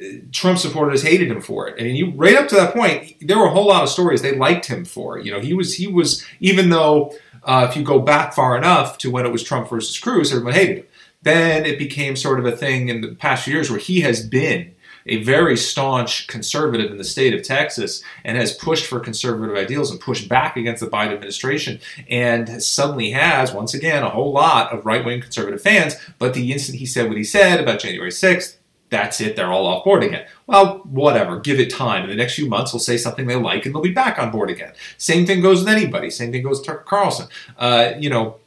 uh, 0.00 0.20
Trump 0.32 0.58
supporters 0.58 1.02
hated 1.02 1.30
him 1.30 1.40
for 1.40 1.68
it. 1.68 1.80
I 1.80 1.84
mean, 1.84 1.96
you 1.96 2.12
right 2.12 2.36
up 2.36 2.48
to 2.48 2.54
that 2.56 2.74
point, 2.74 3.16
there 3.20 3.38
were 3.38 3.46
a 3.46 3.50
whole 3.50 3.68
lot 3.68 3.82
of 3.82 3.88
stories 3.88 4.22
they 4.22 4.36
liked 4.36 4.66
him 4.66 4.84
for. 4.84 5.18
You 5.18 5.32
know, 5.32 5.40
he 5.40 5.54
was 5.54 5.74
he 5.74 5.86
was 5.86 6.24
even 6.40 6.70
though 6.70 7.14
uh, 7.44 7.66
if 7.68 7.76
you 7.76 7.82
go 7.82 7.98
back 7.98 8.34
far 8.34 8.56
enough 8.56 8.98
to 8.98 9.10
when 9.10 9.26
it 9.26 9.32
was 9.32 9.42
Trump 9.42 9.68
versus 9.68 9.98
Cruz, 9.98 10.32
everyone 10.32 10.54
hated 10.54 10.78
him. 10.78 10.86
Then 11.22 11.66
it 11.66 11.78
became 11.78 12.16
sort 12.16 12.38
of 12.38 12.46
a 12.46 12.56
thing 12.56 12.88
in 12.88 13.02
the 13.02 13.14
past 13.14 13.44
few 13.44 13.54
years 13.54 13.70
where 13.70 13.78
he 13.78 14.00
has 14.00 14.26
been 14.26 14.74
a 15.10 15.22
very 15.22 15.56
staunch 15.56 16.26
conservative 16.28 16.90
in 16.90 16.96
the 16.96 17.04
state 17.04 17.34
of 17.34 17.42
Texas 17.42 18.02
and 18.24 18.38
has 18.38 18.54
pushed 18.54 18.86
for 18.86 19.00
conservative 19.00 19.56
ideals 19.56 19.90
and 19.90 20.00
pushed 20.00 20.28
back 20.28 20.56
against 20.56 20.82
the 20.82 20.88
Biden 20.88 21.12
administration 21.12 21.80
and 22.08 22.62
suddenly 22.62 23.10
has, 23.10 23.52
once 23.52 23.74
again, 23.74 24.04
a 24.04 24.08
whole 24.08 24.32
lot 24.32 24.72
of 24.72 24.86
right 24.86 25.04
wing 25.04 25.20
conservative 25.20 25.60
fans. 25.60 25.96
But 26.18 26.32
the 26.32 26.52
instant 26.52 26.78
he 26.78 26.86
said 26.86 27.08
what 27.08 27.18
he 27.18 27.24
said 27.24 27.60
about 27.60 27.80
January 27.80 28.10
6th, 28.10 28.56
that's 28.88 29.20
it, 29.20 29.36
they're 29.36 29.52
all 29.52 29.66
off 29.66 29.84
board 29.84 30.02
again. 30.02 30.26
Well, 30.46 30.78
whatever, 30.78 31.38
give 31.38 31.60
it 31.60 31.70
time. 31.70 32.04
In 32.04 32.10
the 32.10 32.16
next 32.16 32.34
few 32.34 32.48
months, 32.48 32.72
he'll 32.72 32.80
say 32.80 32.96
something 32.96 33.26
they 33.26 33.36
like 33.36 33.64
and 33.64 33.74
they'll 33.74 33.82
be 33.82 33.92
back 33.92 34.18
on 34.18 34.32
board 34.32 34.50
again. 34.50 34.72
Same 34.98 35.26
thing 35.26 35.40
goes 35.40 35.60
with 35.60 35.68
anybody. 35.68 36.10
Same 36.10 36.32
thing 36.32 36.42
goes 36.42 36.58
with 36.58 36.66
Tucker 36.66 36.84
Carlson. 36.86 37.28
Uh, 37.56 37.92
you 37.98 38.10
know, 38.10 38.39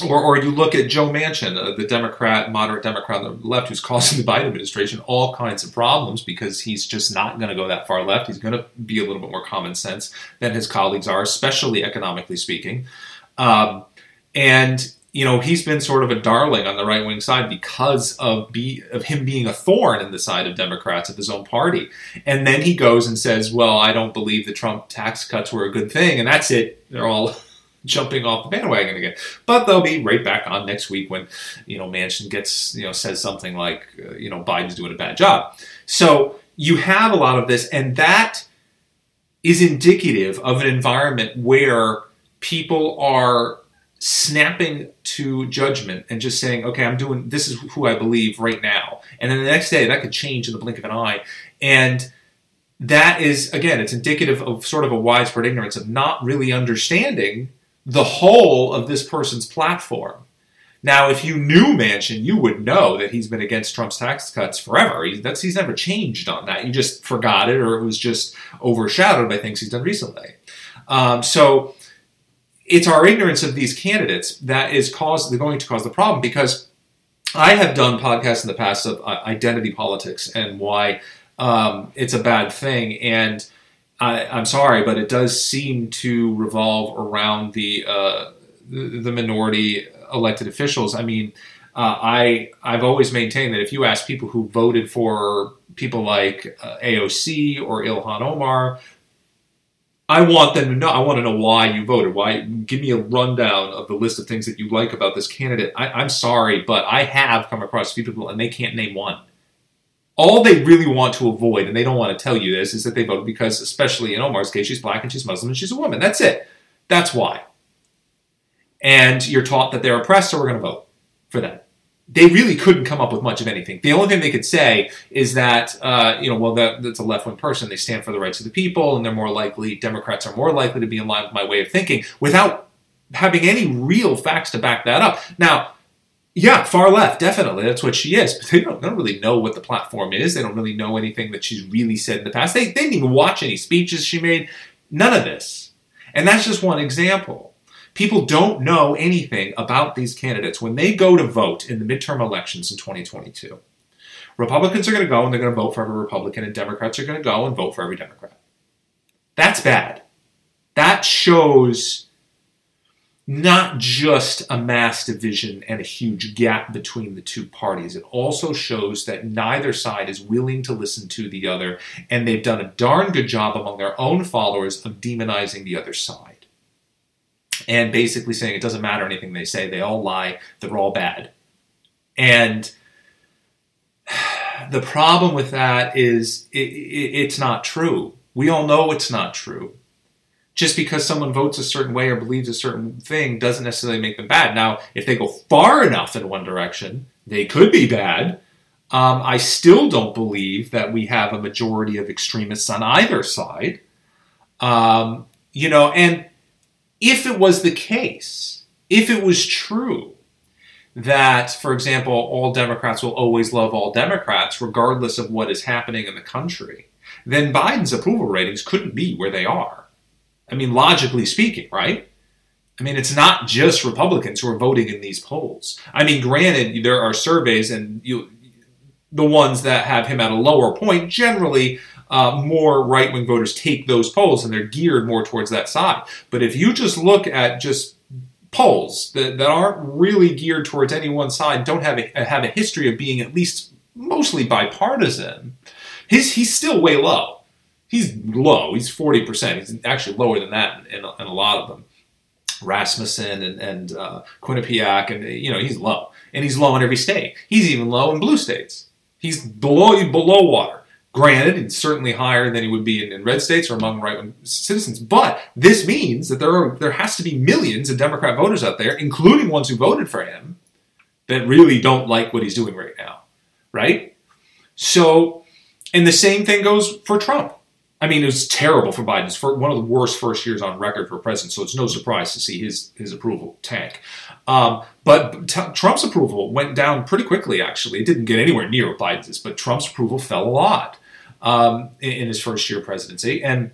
or, 0.00 0.22
or 0.22 0.36
you 0.38 0.50
look 0.50 0.74
at 0.74 0.88
Joe 0.88 1.08
Manchin, 1.08 1.56
uh, 1.56 1.76
the 1.76 1.86
Democrat, 1.86 2.50
moderate 2.52 2.82
Democrat 2.82 3.24
on 3.24 3.40
the 3.40 3.46
left, 3.46 3.68
who's 3.68 3.80
causing 3.80 4.18
the 4.18 4.24
Biden 4.32 4.46
administration 4.46 5.00
all 5.00 5.34
kinds 5.34 5.64
of 5.64 5.72
problems 5.72 6.22
because 6.22 6.60
he's 6.60 6.86
just 6.86 7.14
not 7.14 7.38
going 7.38 7.48
to 7.48 7.54
go 7.54 7.68
that 7.68 7.86
far 7.86 8.04
left. 8.04 8.26
He's 8.26 8.38
going 8.38 8.54
to 8.54 8.66
be 8.84 8.98
a 8.98 9.06
little 9.06 9.20
bit 9.20 9.30
more 9.30 9.44
common 9.44 9.74
sense 9.74 10.12
than 10.40 10.52
his 10.54 10.66
colleagues 10.66 11.08
are, 11.08 11.22
especially 11.22 11.84
economically 11.84 12.36
speaking. 12.36 12.86
Um, 13.38 13.84
and 14.34 14.92
you 15.16 15.24
know, 15.24 15.40
he's 15.40 15.64
been 15.64 15.80
sort 15.80 16.04
of 16.04 16.10
a 16.10 16.20
darling 16.20 16.66
on 16.66 16.76
the 16.76 16.84
right 16.84 17.06
wing 17.06 17.22
side 17.22 17.48
because 17.48 18.14
of 18.18 18.52
be 18.52 18.82
of 18.92 19.04
him 19.04 19.24
being 19.24 19.46
a 19.46 19.52
thorn 19.52 20.02
in 20.02 20.12
the 20.12 20.18
side 20.18 20.46
of 20.46 20.56
Democrats 20.56 21.08
of 21.08 21.16
his 21.16 21.30
own 21.30 21.42
party. 21.42 21.88
And 22.26 22.46
then 22.46 22.60
he 22.60 22.74
goes 22.74 23.06
and 23.06 23.18
says, 23.18 23.50
"Well, 23.50 23.78
I 23.78 23.94
don't 23.94 24.12
believe 24.12 24.44
the 24.44 24.52
Trump 24.52 24.88
tax 24.90 25.26
cuts 25.26 25.54
were 25.54 25.64
a 25.64 25.72
good 25.72 25.90
thing," 25.90 26.18
and 26.18 26.28
that's 26.28 26.50
it. 26.50 26.84
They're 26.90 27.06
all 27.06 27.34
jumping 27.86 28.26
off 28.26 28.44
the 28.44 28.56
bandwagon 28.56 28.96
again. 28.96 29.14
But 29.46 29.64
they'll 29.64 29.80
be 29.80 30.02
right 30.02 30.22
back 30.22 30.46
on 30.46 30.66
next 30.66 30.90
week 30.90 31.08
when 31.10 31.28
you 31.64 31.78
know 31.78 31.88
Manchin 31.88 32.28
gets 32.28 32.74
you 32.74 32.84
know 32.84 32.92
says 32.92 33.22
something 33.22 33.56
like 33.56 33.86
uh, 34.04 34.14
you 34.16 34.28
know 34.28 34.44
Biden's 34.44 34.74
doing 34.74 34.92
a 34.92 34.96
bad 34.96 35.16
job. 35.16 35.56
So 35.86 36.38
you 36.56 36.76
have 36.76 37.12
a 37.12 37.16
lot 37.16 37.38
of 37.38 37.48
this, 37.48 37.68
and 37.68 37.96
that 37.96 38.46
is 39.42 39.62
indicative 39.62 40.38
of 40.40 40.60
an 40.60 40.66
environment 40.66 41.38
where 41.38 42.02
people 42.40 42.98
are 43.00 43.60
snapping 43.98 44.90
to 45.02 45.46
judgment 45.48 46.04
and 46.10 46.20
just 46.20 46.40
saying, 46.40 46.64
okay, 46.64 46.84
I'm 46.84 46.96
doing 46.96 47.28
this 47.28 47.48
is 47.48 47.58
who 47.72 47.86
I 47.86 47.96
believe 47.96 48.38
right 48.38 48.60
now. 48.60 49.00
And 49.20 49.30
then 49.30 49.38
the 49.38 49.50
next 49.50 49.70
day 49.70 49.86
that 49.86 50.02
could 50.02 50.12
change 50.12 50.48
in 50.48 50.52
the 50.52 50.58
blink 50.58 50.78
of 50.78 50.84
an 50.84 50.90
eye. 50.90 51.24
And 51.62 52.12
that 52.78 53.22
is, 53.22 53.52
again, 53.52 53.80
it's 53.80 53.92
indicative 53.92 54.42
of 54.42 54.66
sort 54.66 54.84
of 54.84 54.92
a 54.92 54.98
widespread 54.98 55.46
ignorance 55.46 55.76
of 55.76 55.88
not 55.88 56.22
really 56.22 56.52
understanding 56.52 57.50
the 57.86 58.04
whole 58.04 58.74
of 58.74 58.88
this 58.88 59.08
person's 59.08 59.46
platform. 59.46 60.24
Now, 60.82 61.08
if 61.08 61.24
you 61.24 61.38
knew 61.38 61.76
Manchin, 61.76 62.22
you 62.22 62.36
would 62.36 62.64
know 62.64 62.98
that 62.98 63.10
he's 63.10 63.28
been 63.28 63.40
against 63.40 63.74
Trump's 63.74 63.96
tax 63.96 64.30
cuts 64.30 64.58
forever. 64.58 65.04
He's, 65.04 65.22
that's, 65.22 65.40
he's 65.40 65.54
never 65.54 65.72
changed 65.72 66.28
on 66.28 66.46
that. 66.46 66.64
You 66.64 66.72
just 66.72 67.04
forgot 67.04 67.48
it, 67.48 67.56
or 67.56 67.78
it 67.78 67.84
was 67.84 67.98
just 67.98 68.36
overshadowed 68.60 69.28
by 69.28 69.38
things 69.38 69.60
he's 69.60 69.70
done 69.70 69.82
recently. 69.82 70.34
Um, 70.88 71.22
so 71.22 71.74
it's 72.66 72.86
our 72.86 73.06
ignorance 73.06 73.42
of 73.42 73.54
these 73.54 73.76
candidates 73.78 74.36
that 74.38 74.72
is 74.72 74.92
cause, 74.94 75.34
going 75.34 75.58
to 75.58 75.66
cause 75.66 75.82
the 75.82 75.90
problem 75.90 76.20
because 76.20 76.68
I 77.34 77.54
have 77.54 77.74
done 77.74 77.98
podcasts 77.98 78.44
in 78.44 78.48
the 78.48 78.54
past 78.54 78.86
of 78.86 79.00
uh, 79.00 79.22
identity 79.24 79.72
politics 79.72 80.30
and 80.34 80.58
why 80.58 81.00
um, 81.38 81.92
it's 81.94 82.14
a 82.14 82.22
bad 82.22 82.52
thing. 82.52 83.00
And 83.00 83.48
I, 83.98 84.24
am 84.38 84.44
sorry, 84.44 84.82
but 84.82 84.98
it 84.98 85.08
does 85.08 85.42
seem 85.42 85.88
to 85.90 86.34
revolve 86.34 86.98
around 86.98 87.54
the, 87.54 87.84
uh, 87.86 88.32
the, 88.68 89.00
the 89.00 89.12
minority 89.12 89.86
elected 90.12 90.48
officials. 90.48 90.94
I 90.94 91.02
mean, 91.02 91.32
uh, 91.74 91.98
I 92.00 92.50
I've 92.62 92.84
always 92.84 93.12
maintained 93.12 93.52
that 93.52 93.60
if 93.60 93.70
you 93.70 93.84
ask 93.84 94.06
people 94.06 94.28
who 94.28 94.48
voted 94.48 94.90
for 94.90 95.54
people 95.74 96.02
like 96.02 96.58
uh, 96.62 96.78
AOC 96.82 97.60
or 97.60 97.84
Ilhan 97.84 98.22
Omar 98.22 98.80
I 100.08 100.20
want 100.20 100.54
them 100.54 100.68
to 100.68 100.74
know. 100.74 100.88
I 100.88 101.00
want 101.00 101.18
to 101.18 101.22
know 101.22 101.36
why 101.36 101.66
you 101.66 101.84
voted. 101.84 102.14
Why? 102.14 102.40
Give 102.40 102.80
me 102.80 102.90
a 102.90 102.96
rundown 102.96 103.72
of 103.72 103.88
the 103.88 103.94
list 103.94 104.20
of 104.20 104.26
things 104.28 104.46
that 104.46 104.58
you 104.58 104.68
like 104.68 104.92
about 104.92 105.16
this 105.16 105.26
candidate. 105.26 105.72
I, 105.74 106.00
am 106.00 106.08
sorry, 106.08 106.62
but 106.62 106.84
I 106.84 107.02
have 107.02 107.48
come 107.48 107.62
across 107.62 107.90
a 107.90 107.94
few 107.94 108.04
people 108.04 108.28
and 108.28 108.38
they 108.38 108.48
can't 108.48 108.76
name 108.76 108.94
one. 108.94 109.20
All 110.16 110.42
they 110.42 110.64
really 110.64 110.86
want 110.86 111.14
to 111.14 111.28
avoid, 111.28 111.66
and 111.66 111.76
they 111.76 111.84
don't 111.84 111.96
want 111.96 112.18
to 112.18 112.22
tell 112.22 112.36
you 112.36 112.54
this, 112.54 112.72
is 112.72 112.84
that 112.84 112.94
they 112.94 113.04
voted 113.04 113.26
because, 113.26 113.60
especially 113.60 114.14
in 114.14 114.22
Omar's 114.22 114.50
case, 114.50 114.66
she's 114.66 114.80
black 114.80 115.02
and 115.02 115.12
she's 115.12 115.26
Muslim 115.26 115.50
and 115.50 115.56
she's 115.56 115.72
a 115.72 115.76
woman. 115.76 116.00
That's 116.00 116.20
it. 116.20 116.48
That's 116.88 117.12
why. 117.12 117.42
And 118.80 119.26
you're 119.28 119.42
taught 119.42 119.72
that 119.72 119.82
they're 119.82 120.00
oppressed, 120.00 120.30
so 120.30 120.38
we're 120.38 120.48
going 120.48 120.62
to 120.62 120.68
vote 120.68 120.88
for 121.28 121.40
them 121.40 121.60
they 122.08 122.26
really 122.26 122.54
couldn't 122.54 122.84
come 122.84 123.00
up 123.00 123.12
with 123.12 123.22
much 123.22 123.40
of 123.40 123.48
anything. 123.48 123.80
The 123.82 123.92
only 123.92 124.08
thing 124.08 124.20
they 124.20 124.30
could 124.30 124.44
say 124.44 124.90
is 125.10 125.34
that, 125.34 125.76
uh, 125.82 126.18
you 126.20 126.30
know, 126.30 126.38
well, 126.38 126.54
that, 126.54 126.82
that's 126.82 127.00
a 127.00 127.02
left 127.02 127.26
wing 127.26 127.36
person. 127.36 127.68
They 127.68 127.76
stand 127.76 128.04
for 128.04 128.12
the 128.12 128.20
rights 128.20 128.38
of 128.38 128.44
the 128.44 128.50
people, 128.50 128.96
and 128.96 129.04
they're 129.04 129.12
more 129.12 129.30
likely, 129.30 129.74
Democrats 129.74 130.26
are 130.26 130.36
more 130.36 130.52
likely 130.52 130.80
to 130.80 130.86
be 130.86 130.98
in 130.98 131.08
line 131.08 131.24
with 131.24 131.32
my 131.32 131.44
way 131.44 131.60
of 131.60 131.68
thinking 131.68 132.04
without 132.20 132.68
having 133.14 133.48
any 133.48 133.66
real 133.66 134.16
facts 134.16 134.52
to 134.52 134.58
back 134.58 134.84
that 134.84 135.02
up. 135.02 135.20
Now, 135.38 135.72
yeah, 136.38 136.64
far 136.64 136.90
left, 136.90 137.18
definitely. 137.18 137.64
That's 137.64 137.82
what 137.82 137.94
she 137.94 138.14
is. 138.14 138.34
But 138.34 138.50
they 138.50 138.60
don't, 138.60 138.82
they 138.82 138.88
don't 138.88 138.98
really 138.98 139.18
know 139.20 139.38
what 139.38 139.54
the 139.54 139.60
platform 139.62 140.12
is. 140.12 140.34
They 140.34 140.42
don't 140.42 140.54
really 140.54 140.76
know 140.76 140.98
anything 140.98 141.32
that 141.32 141.42
she's 141.42 141.64
really 141.64 141.96
said 141.96 142.18
in 142.18 142.24
the 142.24 142.30
past. 142.30 142.52
They, 142.52 142.66
they 142.66 142.72
didn't 142.72 142.92
even 142.92 143.10
watch 143.10 143.42
any 143.42 143.56
speeches 143.56 144.04
she 144.04 144.20
made. 144.20 144.50
None 144.90 145.14
of 145.14 145.24
this. 145.24 145.72
And 146.12 146.28
that's 146.28 146.44
just 146.44 146.62
one 146.62 146.78
example. 146.78 147.54
People 147.94 148.26
don't 148.26 148.60
know 148.60 148.94
anything 148.96 149.54
about 149.56 149.94
these 149.94 150.14
candidates 150.14 150.60
when 150.60 150.74
they 150.74 150.94
go 150.94 151.16
to 151.16 151.26
vote 151.26 151.70
in 151.70 151.78
the 151.78 151.86
midterm 151.86 152.20
elections 152.20 152.70
in 152.70 152.76
2022. 152.76 153.58
Republicans 154.36 154.86
are 154.86 154.92
going 154.92 155.04
to 155.04 155.08
go 155.08 155.24
and 155.24 155.32
they're 155.32 155.40
going 155.40 155.54
to 155.54 155.56
vote 155.58 155.74
for 155.74 155.84
every 155.84 155.96
Republican, 155.96 156.44
and 156.44 156.54
Democrats 156.54 156.98
are 156.98 157.06
going 157.06 157.18
to 157.18 157.24
go 157.24 157.46
and 157.46 157.56
vote 157.56 157.74
for 157.74 157.82
every 157.82 157.96
Democrat. 157.96 158.38
That's 159.36 159.62
bad. 159.62 160.02
That 160.74 161.06
shows 161.06 162.10
not 163.26 163.78
just 163.78 164.44
a 164.48 164.56
mass 164.56 165.04
division 165.04 165.64
and 165.68 165.80
a 165.80 165.84
huge 165.84 166.34
gap 166.36 166.72
between 166.72 167.16
the 167.16 167.20
two 167.20 167.44
parties. 167.44 167.96
It 167.96 168.04
also 168.10 168.52
shows 168.52 169.04
that 169.06 169.26
neither 169.26 169.72
side 169.72 170.08
is 170.08 170.20
willing 170.20 170.62
to 170.62 170.72
listen 170.72 171.08
to 171.08 171.28
the 171.28 171.48
other, 171.48 171.80
and 172.08 172.26
they've 172.26 172.42
done 172.42 172.60
a 172.60 172.72
darn 172.76 173.10
good 173.10 173.26
job 173.26 173.56
among 173.56 173.78
their 173.78 174.00
own 174.00 174.22
followers 174.22 174.84
of 174.86 175.00
demonizing 175.00 175.64
the 175.64 175.76
other 175.76 175.92
side 175.92 176.46
and 177.66 177.90
basically 177.92 178.34
saying 178.34 178.54
it 178.54 178.62
doesn't 178.62 178.80
matter 178.80 179.04
anything 179.04 179.32
they 179.32 179.44
say, 179.44 179.68
they 179.68 179.80
all 179.80 180.02
lie, 180.02 180.38
they're 180.60 180.76
all 180.76 180.92
bad. 180.92 181.30
And 182.16 182.72
the 184.70 184.82
problem 184.82 185.34
with 185.34 185.50
that 185.50 185.96
is 185.96 186.48
it, 186.52 186.58
it, 186.58 187.14
it's 187.14 187.38
not 187.38 187.64
true. 187.64 188.14
We 188.34 188.48
all 188.48 188.66
know 188.66 188.92
it's 188.92 189.10
not 189.10 189.34
true. 189.34 189.74
Just 190.56 190.74
because 190.74 191.06
someone 191.06 191.32
votes 191.32 191.58
a 191.58 191.62
certain 191.62 191.94
way 191.94 192.08
or 192.08 192.16
believes 192.16 192.48
a 192.48 192.54
certain 192.54 192.98
thing 192.98 193.38
doesn't 193.38 193.64
necessarily 193.64 194.00
make 194.00 194.16
them 194.16 194.26
bad. 194.26 194.54
Now, 194.54 194.78
if 194.94 195.06
they 195.06 195.14
go 195.14 195.28
far 195.28 195.86
enough 195.86 196.16
in 196.16 196.28
one 196.28 196.44
direction, 196.44 197.06
they 197.26 197.44
could 197.44 197.70
be 197.70 197.86
bad. 197.86 198.40
Um, 198.90 199.20
I 199.22 199.36
still 199.36 199.88
don't 199.88 200.14
believe 200.14 200.70
that 200.70 200.92
we 200.92 201.06
have 201.06 201.32
a 201.32 201.42
majority 201.42 201.98
of 201.98 202.08
extremists 202.08 202.70
on 202.70 202.82
either 202.82 203.22
side. 203.22 203.80
Um, 204.60 205.26
you 205.52 205.68
know, 205.68 205.92
and 205.92 206.26
if 207.00 207.26
it 207.26 207.38
was 207.38 207.62
the 207.62 207.72
case, 207.72 208.64
if 208.88 209.10
it 209.10 209.22
was 209.22 209.46
true 209.46 210.14
that, 210.94 211.50
for 211.50 211.74
example, 211.74 212.14
all 212.14 212.54
Democrats 212.54 213.02
will 213.02 213.14
always 213.14 213.52
love 213.52 213.74
all 213.74 213.92
Democrats, 213.92 214.62
regardless 214.62 215.18
of 215.18 215.30
what 215.30 215.50
is 215.50 215.64
happening 215.64 216.06
in 216.06 216.14
the 216.14 216.22
country, 216.22 216.88
then 217.26 217.52
Biden's 217.52 217.92
approval 217.92 218.26
ratings 218.26 218.62
couldn't 218.62 218.94
be 218.94 219.14
where 219.14 219.30
they 219.30 219.44
are. 219.44 219.85
I 220.50 220.54
mean, 220.54 220.72
logically 220.72 221.26
speaking, 221.26 221.68
right? 221.72 222.08
I 222.78 222.82
mean, 222.82 222.96
it's 222.96 223.16
not 223.16 223.46
just 223.46 223.84
Republicans 223.84 224.40
who 224.40 224.48
are 224.48 224.58
voting 224.58 224.88
in 224.88 225.00
these 225.00 225.18
polls. 225.18 225.80
I 225.94 226.04
mean, 226.04 226.22
granted, 226.22 226.84
there 226.84 227.00
are 227.00 227.14
surveys, 227.14 227.70
and 227.70 228.00
you, 228.04 228.30
the 229.10 229.24
ones 229.24 229.62
that 229.62 229.86
have 229.86 230.06
him 230.06 230.20
at 230.20 230.30
a 230.30 230.34
lower 230.34 230.76
point 230.76 231.10
generally 231.10 231.80
uh, 232.10 232.40
more 232.44 232.86
right 232.86 233.12
wing 233.12 233.26
voters 233.26 233.54
take 233.54 233.86
those 233.86 234.10
polls 234.10 234.44
and 234.44 234.52
they're 234.52 234.64
geared 234.64 235.06
more 235.06 235.24
towards 235.24 235.50
that 235.50 235.68
side. 235.68 236.02
But 236.30 236.42
if 236.42 236.54
you 236.54 236.72
just 236.72 236.98
look 236.98 237.26
at 237.26 237.60
just 237.60 237.96
polls 238.50 239.12
that, 239.12 239.38
that 239.38 239.48
aren't 239.48 239.78
really 239.80 240.34
geared 240.34 240.66
towards 240.66 240.92
any 240.92 241.08
one 241.08 241.30
side, 241.30 241.64
don't 241.64 241.82
have 241.82 241.98
a, 241.98 242.24
have 242.24 242.44
a 242.44 242.48
history 242.48 242.90
of 242.90 242.98
being 242.98 243.20
at 243.20 243.34
least 243.34 243.72
mostly 243.94 244.44
bipartisan, 244.44 245.56
his, 246.08 246.34
he's 246.34 246.54
still 246.54 246.80
way 246.80 246.96
low. 246.96 247.35
He's 247.88 248.16
low. 248.24 248.74
He's 248.74 248.94
40%. 248.94 249.58
He's 249.58 249.76
actually 249.84 250.16
lower 250.16 250.40
than 250.40 250.50
that 250.50 250.86
in, 250.86 250.86
in, 250.86 251.04
in 251.04 251.26
a 251.26 251.32
lot 251.32 251.58
of 251.58 251.68
them. 251.68 251.84
Rasmussen 252.62 253.42
and, 253.42 253.60
and 253.60 253.92
uh, 253.92 254.22
Quinnipiac, 254.42 255.10
and 255.10 255.24
you 255.24 255.52
know 255.52 255.58
he's 255.58 255.76
low, 255.76 256.12
and 256.32 256.42
he's 256.42 256.56
low 256.56 256.74
in 256.74 256.82
every 256.82 256.96
state. 256.96 257.36
He's 257.48 257.70
even 257.70 257.90
low 257.90 258.12
in 258.12 258.18
blue 258.18 258.38
states. 258.38 258.86
He's 259.18 259.46
below 259.46 260.10
below 260.10 260.42
water. 260.42 260.82
Granted, 261.12 261.58
it's 261.58 261.76
certainly 261.76 262.12
higher 262.12 262.50
than 262.50 262.62
he 262.62 262.68
would 262.68 262.84
be 262.84 263.04
in, 263.04 263.12
in 263.12 263.24
red 263.24 263.40
states 263.40 263.70
or 263.70 263.74
among 263.74 264.00
right-wing 264.00 264.34
citizens. 264.42 264.98
But 265.00 265.40
this 265.54 265.86
means 265.86 266.28
that 266.28 266.38
there 266.38 266.54
are 266.54 266.76
there 266.78 266.92
has 266.92 267.16
to 267.16 267.22
be 267.22 267.38
millions 267.38 267.90
of 267.90 267.98
Democrat 267.98 268.36
voters 268.36 268.64
out 268.64 268.78
there, 268.78 268.94
including 268.94 269.48
ones 269.48 269.68
who 269.68 269.76
voted 269.76 270.08
for 270.08 270.24
him, 270.24 270.56
that 271.28 271.46
really 271.46 271.80
don't 271.80 272.08
like 272.08 272.32
what 272.32 272.42
he's 272.42 272.54
doing 272.54 272.74
right 272.74 272.94
now, 272.98 273.22
right? 273.72 274.16
So, 274.74 275.44
and 275.92 276.06
the 276.06 276.12
same 276.12 276.44
thing 276.44 276.62
goes 276.62 276.98
for 277.04 277.18
Trump. 277.18 277.55
I 278.00 278.08
mean, 278.08 278.22
it 278.22 278.26
was 278.26 278.46
terrible 278.46 278.92
for 278.92 279.02
Biden. 279.02 279.24
It's 279.24 279.42
one 279.42 279.70
of 279.70 279.76
the 279.76 279.84
worst 279.84 280.20
first 280.20 280.44
years 280.44 280.60
on 280.60 280.78
record 280.78 281.08
for 281.08 281.16
a 281.16 281.18
president, 281.18 281.52
so 281.52 281.62
it's 281.62 281.74
no 281.74 281.86
surprise 281.86 282.34
to 282.34 282.40
see 282.40 282.58
his 282.62 282.92
his 282.94 283.12
approval 283.12 283.58
tank. 283.62 284.02
Um, 284.46 284.82
but 285.02 285.48
t- 285.48 285.72
Trump's 285.72 286.04
approval 286.04 286.52
went 286.52 286.74
down 286.74 287.04
pretty 287.04 287.24
quickly. 287.24 287.62
Actually, 287.62 288.00
it 288.00 288.06
didn't 288.06 288.26
get 288.26 288.38
anywhere 288.38 288.68
near 288.68 288.96
Biden's, 288.96 289.38
but 289.38 289.56
Trump's 289.56 289.88
approval 289.88 290.18
fell 290.18 290.44
a 290.44 290.50
lot 290.50 290.98
um, 291.40 291.90
in, 292.00 292.12
in, 292.12 292.28
his 292.28 292.40
first 292.40 292.68
year 292.68 292.82
presidency, 292.82 293.42
and 293.42 293.70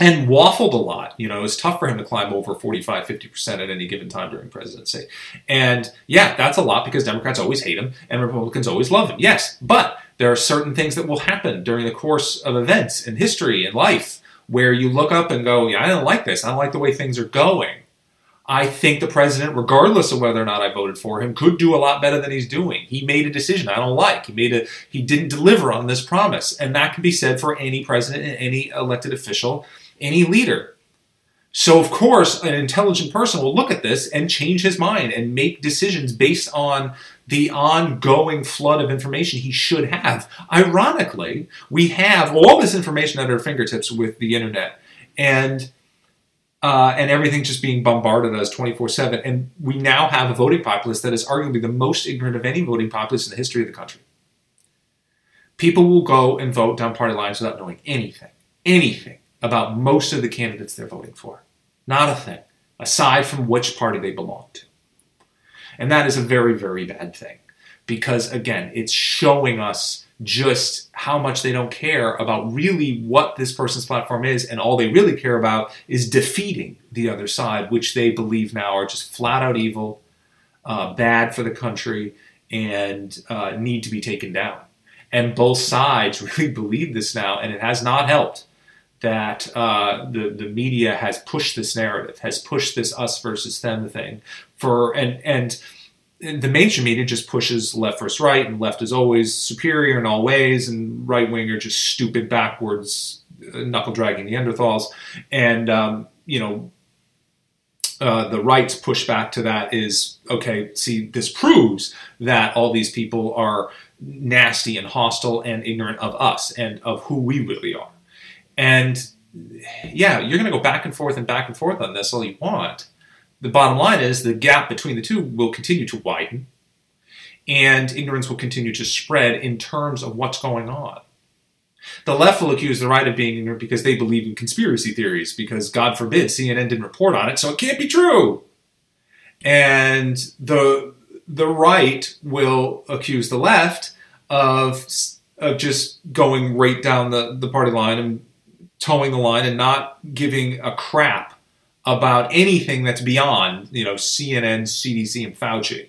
and 0.00 0.28
waffled 0.28 0.72
a 0.72 0.78
lot. 0.78 1.14
You 1.16 1.28
know, 1.28 1.38
it 1.38 1.42
was 1.42 1.56
tough 1.56 1.78
for 1.78 1.86
him 1.86 1.98
to 1.98 2.04
climb 2.04 2.32
over 2.32 2.56
45, 2.56 3.06
50% 3.06 3.48
at 3.60 3.70
any 3.70 3.86
given 3.86 4.08
time 4.08 4.30
during 4.30 4.48
presidency. 4.48 5.06
And 5.48 5.90
yeah, 6.08 6.34
that's 6.36 6.58
a 6.58 6.62
lot 6.62 6.84
because 6.84 7.04
Democrats 7.04 7.38
always 7.38 7.62
hate 7.62 7.78
him 7.78 7.92
and 8.10 8.20
Republicans 8.20 8.66
always 8.66 8.90
love 8.90 9.10
him. 9.10 9.16
Yes, 9.20 9.56
but 9.62 9.98
there 10.24 10.32
are 10.32 10.36
certain 10.36 10.74
things 10.74 10.94
that 10.94 11.06
will 11.06 11.18
happen 11.18 11.62
during 11.62 11.84
the 11.84 11.90
course 11.90 12.40
of 12.40 12.56
events 12.56 13.06
in 13.06 13.16
history 13.16 13.66
and 13.66 13.74
life 13.74 14.22
where 14.46 14.72
you 14.72 14.88
look 14.88 15.12
up 15.12 15.30
and 15.30 15.44
go, 15.44 15.68
yeah, 15.68 15.84
I 15.84 15.86
don't 15.86 16.02
like 16.02 16.24
this. 16.24 16.42
I 16.42 16.48
don't 16.48 16.56
like 16.56 16.72
the 16.72 16.78
way 16.78 16.94
things 16.94 17.18
are 17.18 17.26
going. 17.26 17.80
I 18.46 18.66
think 18.66 19.00
the 19.00 19.06
president, 19.06 19.54
regardless 19.54 20.12
of 20.12 20.22
whether 20.22 20.40
or 20.40 20.46
not 20.46 20.62
I 20.62 20.72
voted 20.72 20.96
for 20.96 21.20
him, 21.20 21.34
could 21.34 21.58
do 21.58 21.74
a 21.74 21.76
lot 21.76 22.00
better 22.00 22.22
than 22.22 22.30
he's 22.30 22.48
doing. 22.48 22.86
He 22.86 23.04
made 23.04 23.26
a 23.26 23.30
decision 23.30 23.68
I 23.68 23.76
don't 23.76 23.96
like. 23.96 24.24
He 24.24 24.32
made 24.32 24.54
a 24.54 24.66
he 24.88 25.02
didn't 25.02 25.28
deliver 25.28 25.70
on 25.70 25.88
this 25.88 26.02
promise, 26.02 26.56
and 26.56 26.74
that 26.74 26.94
can 26.94 27.02
be 27.02 27.12
said 27.12 27.38
for 27.38 27.58
any 27.58 27.84
president 27.84 28.24
and 28.24 28.38
any 28.38 28.70
elected 28.70 29.12
official, 29.12 29.66
any 30.00 30.24
leader. 30.24 30.73
So 31.56 31.78
of 31.78 31.92
course, 31.92 32.42
an 32.42 32.52
intelligent 32.52 33.12
person 33.12 33.40
will 33.40 33.54
look 33.54 33.70
at 33.70 33.84
this 33.84 34.08
and 34.08 34.28
change 34.28 34.62
his 34.62 34.76
mind 34.76 35.12
and 35.12 35.36
make 35.36 35.62
decisions 35.62 36.12
based 36.12 36.50
on 36.52 36.94
the 37.28 37.48
ongoing 37.50 38.42
flood 38.42 38.84
of 38.84 38.90
information 38.90 39.38
he 39.38 39.52
should 39.52 39.84
have. 39.84 40.28
Ironically, 40.52 41.48
we 41.70 41.88
have 41.88 42.34
all 42.34 42.60
this 42.60 42.74
information 42.74 43.20
at 43.20 43.30
our 43.30 43.38
fingertips 43.38 43.92
with 43.92 44.18
the 44.18 44.34
internet, 44.34 44.80
and 45.16 45.70
uh, 46.64 46.92
and 46.96 47.08
everything 47.08 47.44
just 47.44 47.62
being 47.62 47.84
bombarded 47.84 48.34
us 48.34 48.50
24 48.50 48.88
7. 48.88 49.20
And 49.24 49.52
we 49.60 49.78
now 49.78 50.08
have 50.08 50.32
a 50.32 50.34
voting 50.34 50.64
populace 50.64 51.02
that 51.02 51.12
is 51.12 51.24
arguably 51.24 51.62
the 51.62 51.68
most 51.68 52.04
ignorant 52.04 52.34
of 52.34 52.44
any 52.44 52.62
voting 52.62 52.90
populace 52.90 53.28
in 53.28 53.30
the 53.30 53.36
history 53.36 53.62
of 53.62 53.68
the 53.68 53.74
country. 53.74 54.00
People 55.56 55.88
will 55.88 56.02
go 56.02 56.36
and 56.36 56.52
vote 56.52 56.78
down 56.78 56.96
party 56.96 57.14
lines 57.14 57.40
without 57.40 57.60
knowing 57.60 57.80
anything, 57.86 58.32
anything 58.66 59.18
about 59.40 59.78
most 59.78 60.12
of 60.12 60.20
the 60.20 60.28
candidates 60.28 60.74
they're 60.74 60.88
voting 60.88 61.14
for. 61.14 61.43
Not 61.86 62.08
a 62.08 62.14
thing, 62.14 62.40
aside 62.78 63.26
from 63.26 63.46
which 63.46 63.76
party 63.76 63.98
they 63.98 64.12
belong 64.12 64.46
to. 64.54 64.62
And 65.78 65.90
that 65.90 66.06
is 66.06 66.16
a 66.16 66.22
very, 66.22 66.54
very 66.54 66.86
bad 66.86 67.14
thing 67.14 67.38
because, 67.86 68.32
again, 68.32 68.70
it's 68.74 68.92
showing 68.92 69.60
us 69.60 70.04
just 70.22 70.88
how 70.92 71.18
much 71.18 71.42
they 71.42 71.52
don't 71.52 71.70
care 71.70 72.14
about 72.14 72.52
really 72.52 73.00
what 73.00 73.36
this 73.36 73.52
person's 73.52 73.84
platform 73.84 74.24
is, 74.24 74.44
and 74.44 74.60
all 74.60 74.76
they 74.76 74.88
really 74.88 75.16
care 75.16 75.36
about 75.36 75.72
is 75.88 76.08
defeating 76.08 76.76
the 76.92 77.10
other 77.10 77.26
side, 77.26 77.70
which 77.70 77.94
they 77.94 78.10
believe 78.10 78.54
now 78.54 78.76
are 78.76 78.86
just 78.86 79.14
flat 79.14 79.42
out 79.42 79.56
evil, 79.56 80.00
uh, 80.64 80.94
bad 80.94 81.34
for 81.34 81.42
the 81.42 81.50
country, 81.50 82.14
and 82.50 83.22
uh, 83.28 83.50
need 83.58 83.82
to 83.82 83.90
be 83.90 84.00
taken 84.00 84.32
down. 84.32 84.60
And 85.10 85.34
both 85.34 85.58
sides 85.58 86.22
really 86.38 86.50
believe 86.50 86.94
this 86.94 87.14
now, 87.14 87.40
and 87.40 87.52
it 87.52 87.60
has 87.60 87.82
not 87.82 88.08
helped 88.08 88.44
that 89.04 89.54
uh, 89.54 90.10
the 90.10 90.30
the 90.30 90.48
media 90.48 90.96
has 90.96 91.18
pushed 91.18 91.54
this 91.56 91.76
narrative, 91.76 92.18
has 92.20 92.38
pushed 92.38 92.74
this 92.74 92.98
us 92.98 93.20
versus 93.20 93.60
them 93.60 93.88
thing 93.88 94.22
for 94.56 94.96
and 94.96 95.20
and 95.24 95.60
the 96.20 96.48
mainstream 96.48 96.86
media 96.86 97.04
just 97.04 97.28
pushes 97.28 97.74
left 97.74 98.00
versus 98.00 98.18
right, 98.18 98.46
and 98.46 98.58
left 98.58 98.80
is 98.80 98.92
always 98.92 99.34
superior 99.34 99.98
in 99.98 100.06
all 100.06 100.22
ways, 100.22 100.68
and 100.68 101.06
right 101.06 101.30
wing 101.30 101.50
are 101.50 101.58
just 101.58 101.78
stupid, 101.78 102.30
backwards, 102.30 103.22
uh, 103.52 103.58
knuckle 103.58 103.92
dragging 103.92 104.26
Neanderthals, 104.26 104.84
and 105.30 105.70
um, 105.70 106.08
you 106.26 106.40
know. 106.40 106.70
Uh, 108.00 108.28
the 108.28 108.42
right's 108.42 108.74
pushback 108.78 109.30
to 109.30 109.40
that 109.40 109.72
is 109.72 110.18
okay. 110.28 110.74
See, 110.74 111.06
this 111.06 111.30
proves 111.30 111.94
that 112.18 112.54
all 112.56 112.72
these 112.72 112.90
people 112.90 113.32
are 113.34 113.70
nasty 114.00 114.76
and 114.76 114.86
hostile 114.88 115.40
and 115.42 115.64
ignorant 115.64 116.00
of 116.00 116.14
us 116.20 116.50
and 116.58 116.80
of 116.82 117.02
who 117.04 117.20
we 117.20 117.46
really 117.46 117.72
are. 117.72 117.93
And 118.56 119.06
yeah, 119.92 120.20
you're 120.20 120.38
going 120.38 120.50
to 120.50 120.56
go 120.56 120.62
back 120.62 120.84
and 120.84 120.94
forth 120.94 121.16
and 121.16 121.26
back 121.26 121.48
and 121.48 121.56
forth 121.56 121.80
on 121.80 121.94
this 121.94 122.12
all 122.12 122.24
you 122.24 122.36
want 122.40 122.88
the 123.44 123.50
bottom 123.50 123.76
line 123.76 124.00
is 124.00 124.22
the 124.22 124.32
gap 124.32 124.70
between 124.70 124.96
the 124.96 125.02
two 125.02 125.20
will 125.20 125.52
continue 125.52 125.86
to 125.88 125.98
widen 125.98 126.46
and 127.46 127.92
ignorance 127.92 128.28
will 128.28 128.36
continue 128.36 128.72
to 128.72 128.86
spread 128.86 129.34
in 129.34 129.58
terms 129.58 130.02
of 130.02 130.16
what's 130.16 130.40
going 130.40 130.70
on. 130.70 131.02
The 132.06 132.14
left 132.14 132.40
will 132.40 132.52
accuse 132.52 132.80
the 132.80 132.88
right 132.88 133.06
of 133.06 133.16
being 133.16 133.36
ignorant 133.36 133.60
because 133.60 133.82
they 133.82 133.96
believe 133.96 134.26
in 134.26 134.34
conspiracy 134.34 134.92
theories, 134.92 135.34
because 135.34 135.68
God 135.68 135.98
forbid 135.98 136.28
CNN 136.28 136.70
didn't 136.70 136.84
report 136.84 137.14
on 137.14 137.28
it, 137.28 137.38
so 137.38 137.50
it 137.50 137.58
can't 137.58 137.78
be 137.78 137.86
true. 137.86 138.44
And 139.44 140.16
the 140.40 140.94
the 141.28 141.46
right 141.46 142.16
will 142.22 142.84
accuse 142.88 143.28
the 143.28 143.36
left 143.36 143.92
of 144.30 144.86
of 145.36 145.58
just 145.58 146.00
going 146.10 146.56
right 146.56 146.82
down 146.82 147.10
the, 147.10 147.36
the 147.38 147.48
party 147.48 147.70
line 147.70 147.98
and 147.98 148.24
toeing 148.78 149.12
the 149.12 149.18
line 149.18 149.46
and 149.46 149.56
not 149.56 149.98
giving 150.14 150.60
a 150.60 150.74
crap 150.74 151.38
about 151.84 152.30
anything 152.32 152.82
that's 152.82 153.00
beyond, 153.00 153.68
you 153.70 153.84
know, 153.84 153.94
CNN, 153.94 154.62
CDC, 154.62 155.24
and 155.26 155.38
Fauci. 155.38 155.88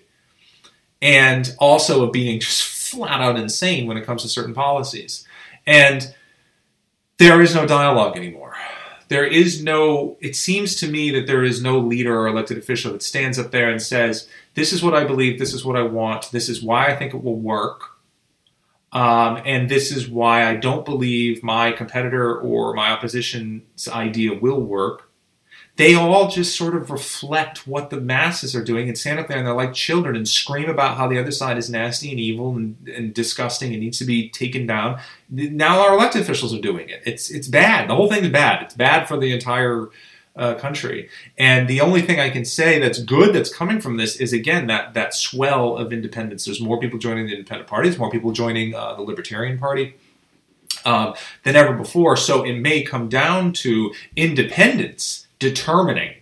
And 1.01 1.55
also 1.59 2.05
of 2.05 2.11
being 2.11 2.39
just 2.39 2.63
flat 2.63 3.21
out 3.21 3.37
insane 3.37 3.87
when 3.87 3.97
it 3.97 4.05
comes 4.05 4.21
to 4.23 4.29
certain 4.29 4.53
policies. 4.53 5.25
And 5.65 6.13
there 7.17 7.41
is 7.41 7.55
no 7.55 7.65
dialogue 7.65 8.17
anymore. 8.17 8.55
There 9.07 9.25
is 9.25 9.63
no, 9.63 10.17
it 10.19 10.35
seems 10.35 10.75
to 10.77 10.87
me 10.87 11.11
that 11.11 11.27
there 11.27 11.43
is 11.43 11.61
no 11.61 11.79
leader 11.79 12.19
or 12.19 12.27
elected 12.27 12.57
official 12.57 12.91
that 12.93 13.03
stands 13.03 13.37
up 13.37 13.51
there 13.51 13.69
and 13.69 13.81
says, 13.81 14.27
This 14.55 14.73
is 14.73 14.81
what 14.81 14.95
I 14.95 15.03
believe, 15.03 15.37
this 15.37 15.53
is 15.53 15.63
what 15.63 15.75
I 15.75 15.83
want, 15.83 16.31
this 16.31 16.49
is 16.49 16.63
why 16.63 16.87
I 16.87 16.95
think 16.95 17.13
it 17.13 17.23
will 17.23 17.35
work. 17.35 17.94
Um, 18.95 19.41
and 19.45 19.69
this 19.69 19.91
is 19.91 20.07
why 20.07 20.49
I 20.49 20.55
don't 20.55 20.85
believe 20.85 21.43
my 21.43 21.71
competitor 21.71 22.39
or 22.39 22.73
my 22.73 22.91
opposition's 22.91 23.87
idea 23.87 24.33
will 24.33 24.61
work 24.61 25.05
they 25.77 25.93
all 25.93 26.29
just 26.29 26.55
sort 26.55 26.75
of 26.75 26.89
reflect 26.89 27.67
what 27.67 27.89
the 27.89 27.99
masses 27.99 28.55
are 28.55 28.63
doing 28.63 28.87
and 28.87 28.97
stand 28.97 29.19
up 29.19 29.27
there 29.27 29.37
and 29.37 29.45
they're 29.45 29.53
like 29.53 29.73
children 29.73 30.15
and 30.15 30.27
scream 30.27 30.69
about 30.69 30.95
how 30.95 31.07
the 31.07 31.19
other 31.19 31.31
side 31.31 31.57
is 31.57 31.69
nasty 31.69 32.11
and 32.11 32.19
evil 32.19 32.55
and, 32.55 32.87
and 32.87 33.13
disgusting 33.13 33.73
and 33.73 33.81
needs 33.81 33.99
to 33.99 34.05
be 34.05 34.29
taken 34.29 34.65
down. 34.65 34.99
Now 35.29 35.81
our 35.81 35.93
elected 35.93 36.21
officials 36.21 36.53
are 36.53 36.61
doing 36.61 36.89
it. 36.89 37.01
It's 37.05 37.29
it's 37.29 37.47
bad. 37.47 37.89
The 37.89 37.95
whole 37.95 38.09
thing's 38.09 38.29
bad. 38.29 38.63
It's 38.63 38.73
bad 38.73 39.07
for 39.07 39.17
the 39.17 39.33
entire 39.33 39.89
uh, 40.35 40.55
country. 40.55 41.09
And 41.37 41.67
the 41.67 41.81
only 41.81 42.01
thing 42.01 42.19
I 42.19 42.29
can 42.29 42.45
say 42.45 42.79
that's 42.79 42.99
good 42.99 43.33
that's 43.33 43.53
coming 43.53 43.79
from 43.79 43.97
this 43.97 44.17
is 44.17 44.33
again 44.33 44.67
that 44.67 44.93
that 44.93 45.13
swell 45.13 45.77
of 45.77 45.93
independence. 45.93 46.45
There's 46.45 46.61
more 46.61 46.79
people 46.79 46.99
joining 46.99 47.27
the 47.27 47.33
independent 47.33 47.69
parties, 47.69 47.97
more 47.97 48.11
people 48.11 48.31
joining 48.31 48.75
uh, 48.75 48.95
the 48.95 49.01
Libertarian 49.01 49.57
Party. 49.57 49.95
Um, 50.83 51.15
than 51.43 51.55
ever 51.55 51.73
before. 51.73 52.15
So 52.15 52.43
it 52.43 52.59
may 52.59 52.83
come 52.83 53.09
down 53.09 53.53
to 53.53 53.91
independents 54.15 55.25
determining 55.39 56.15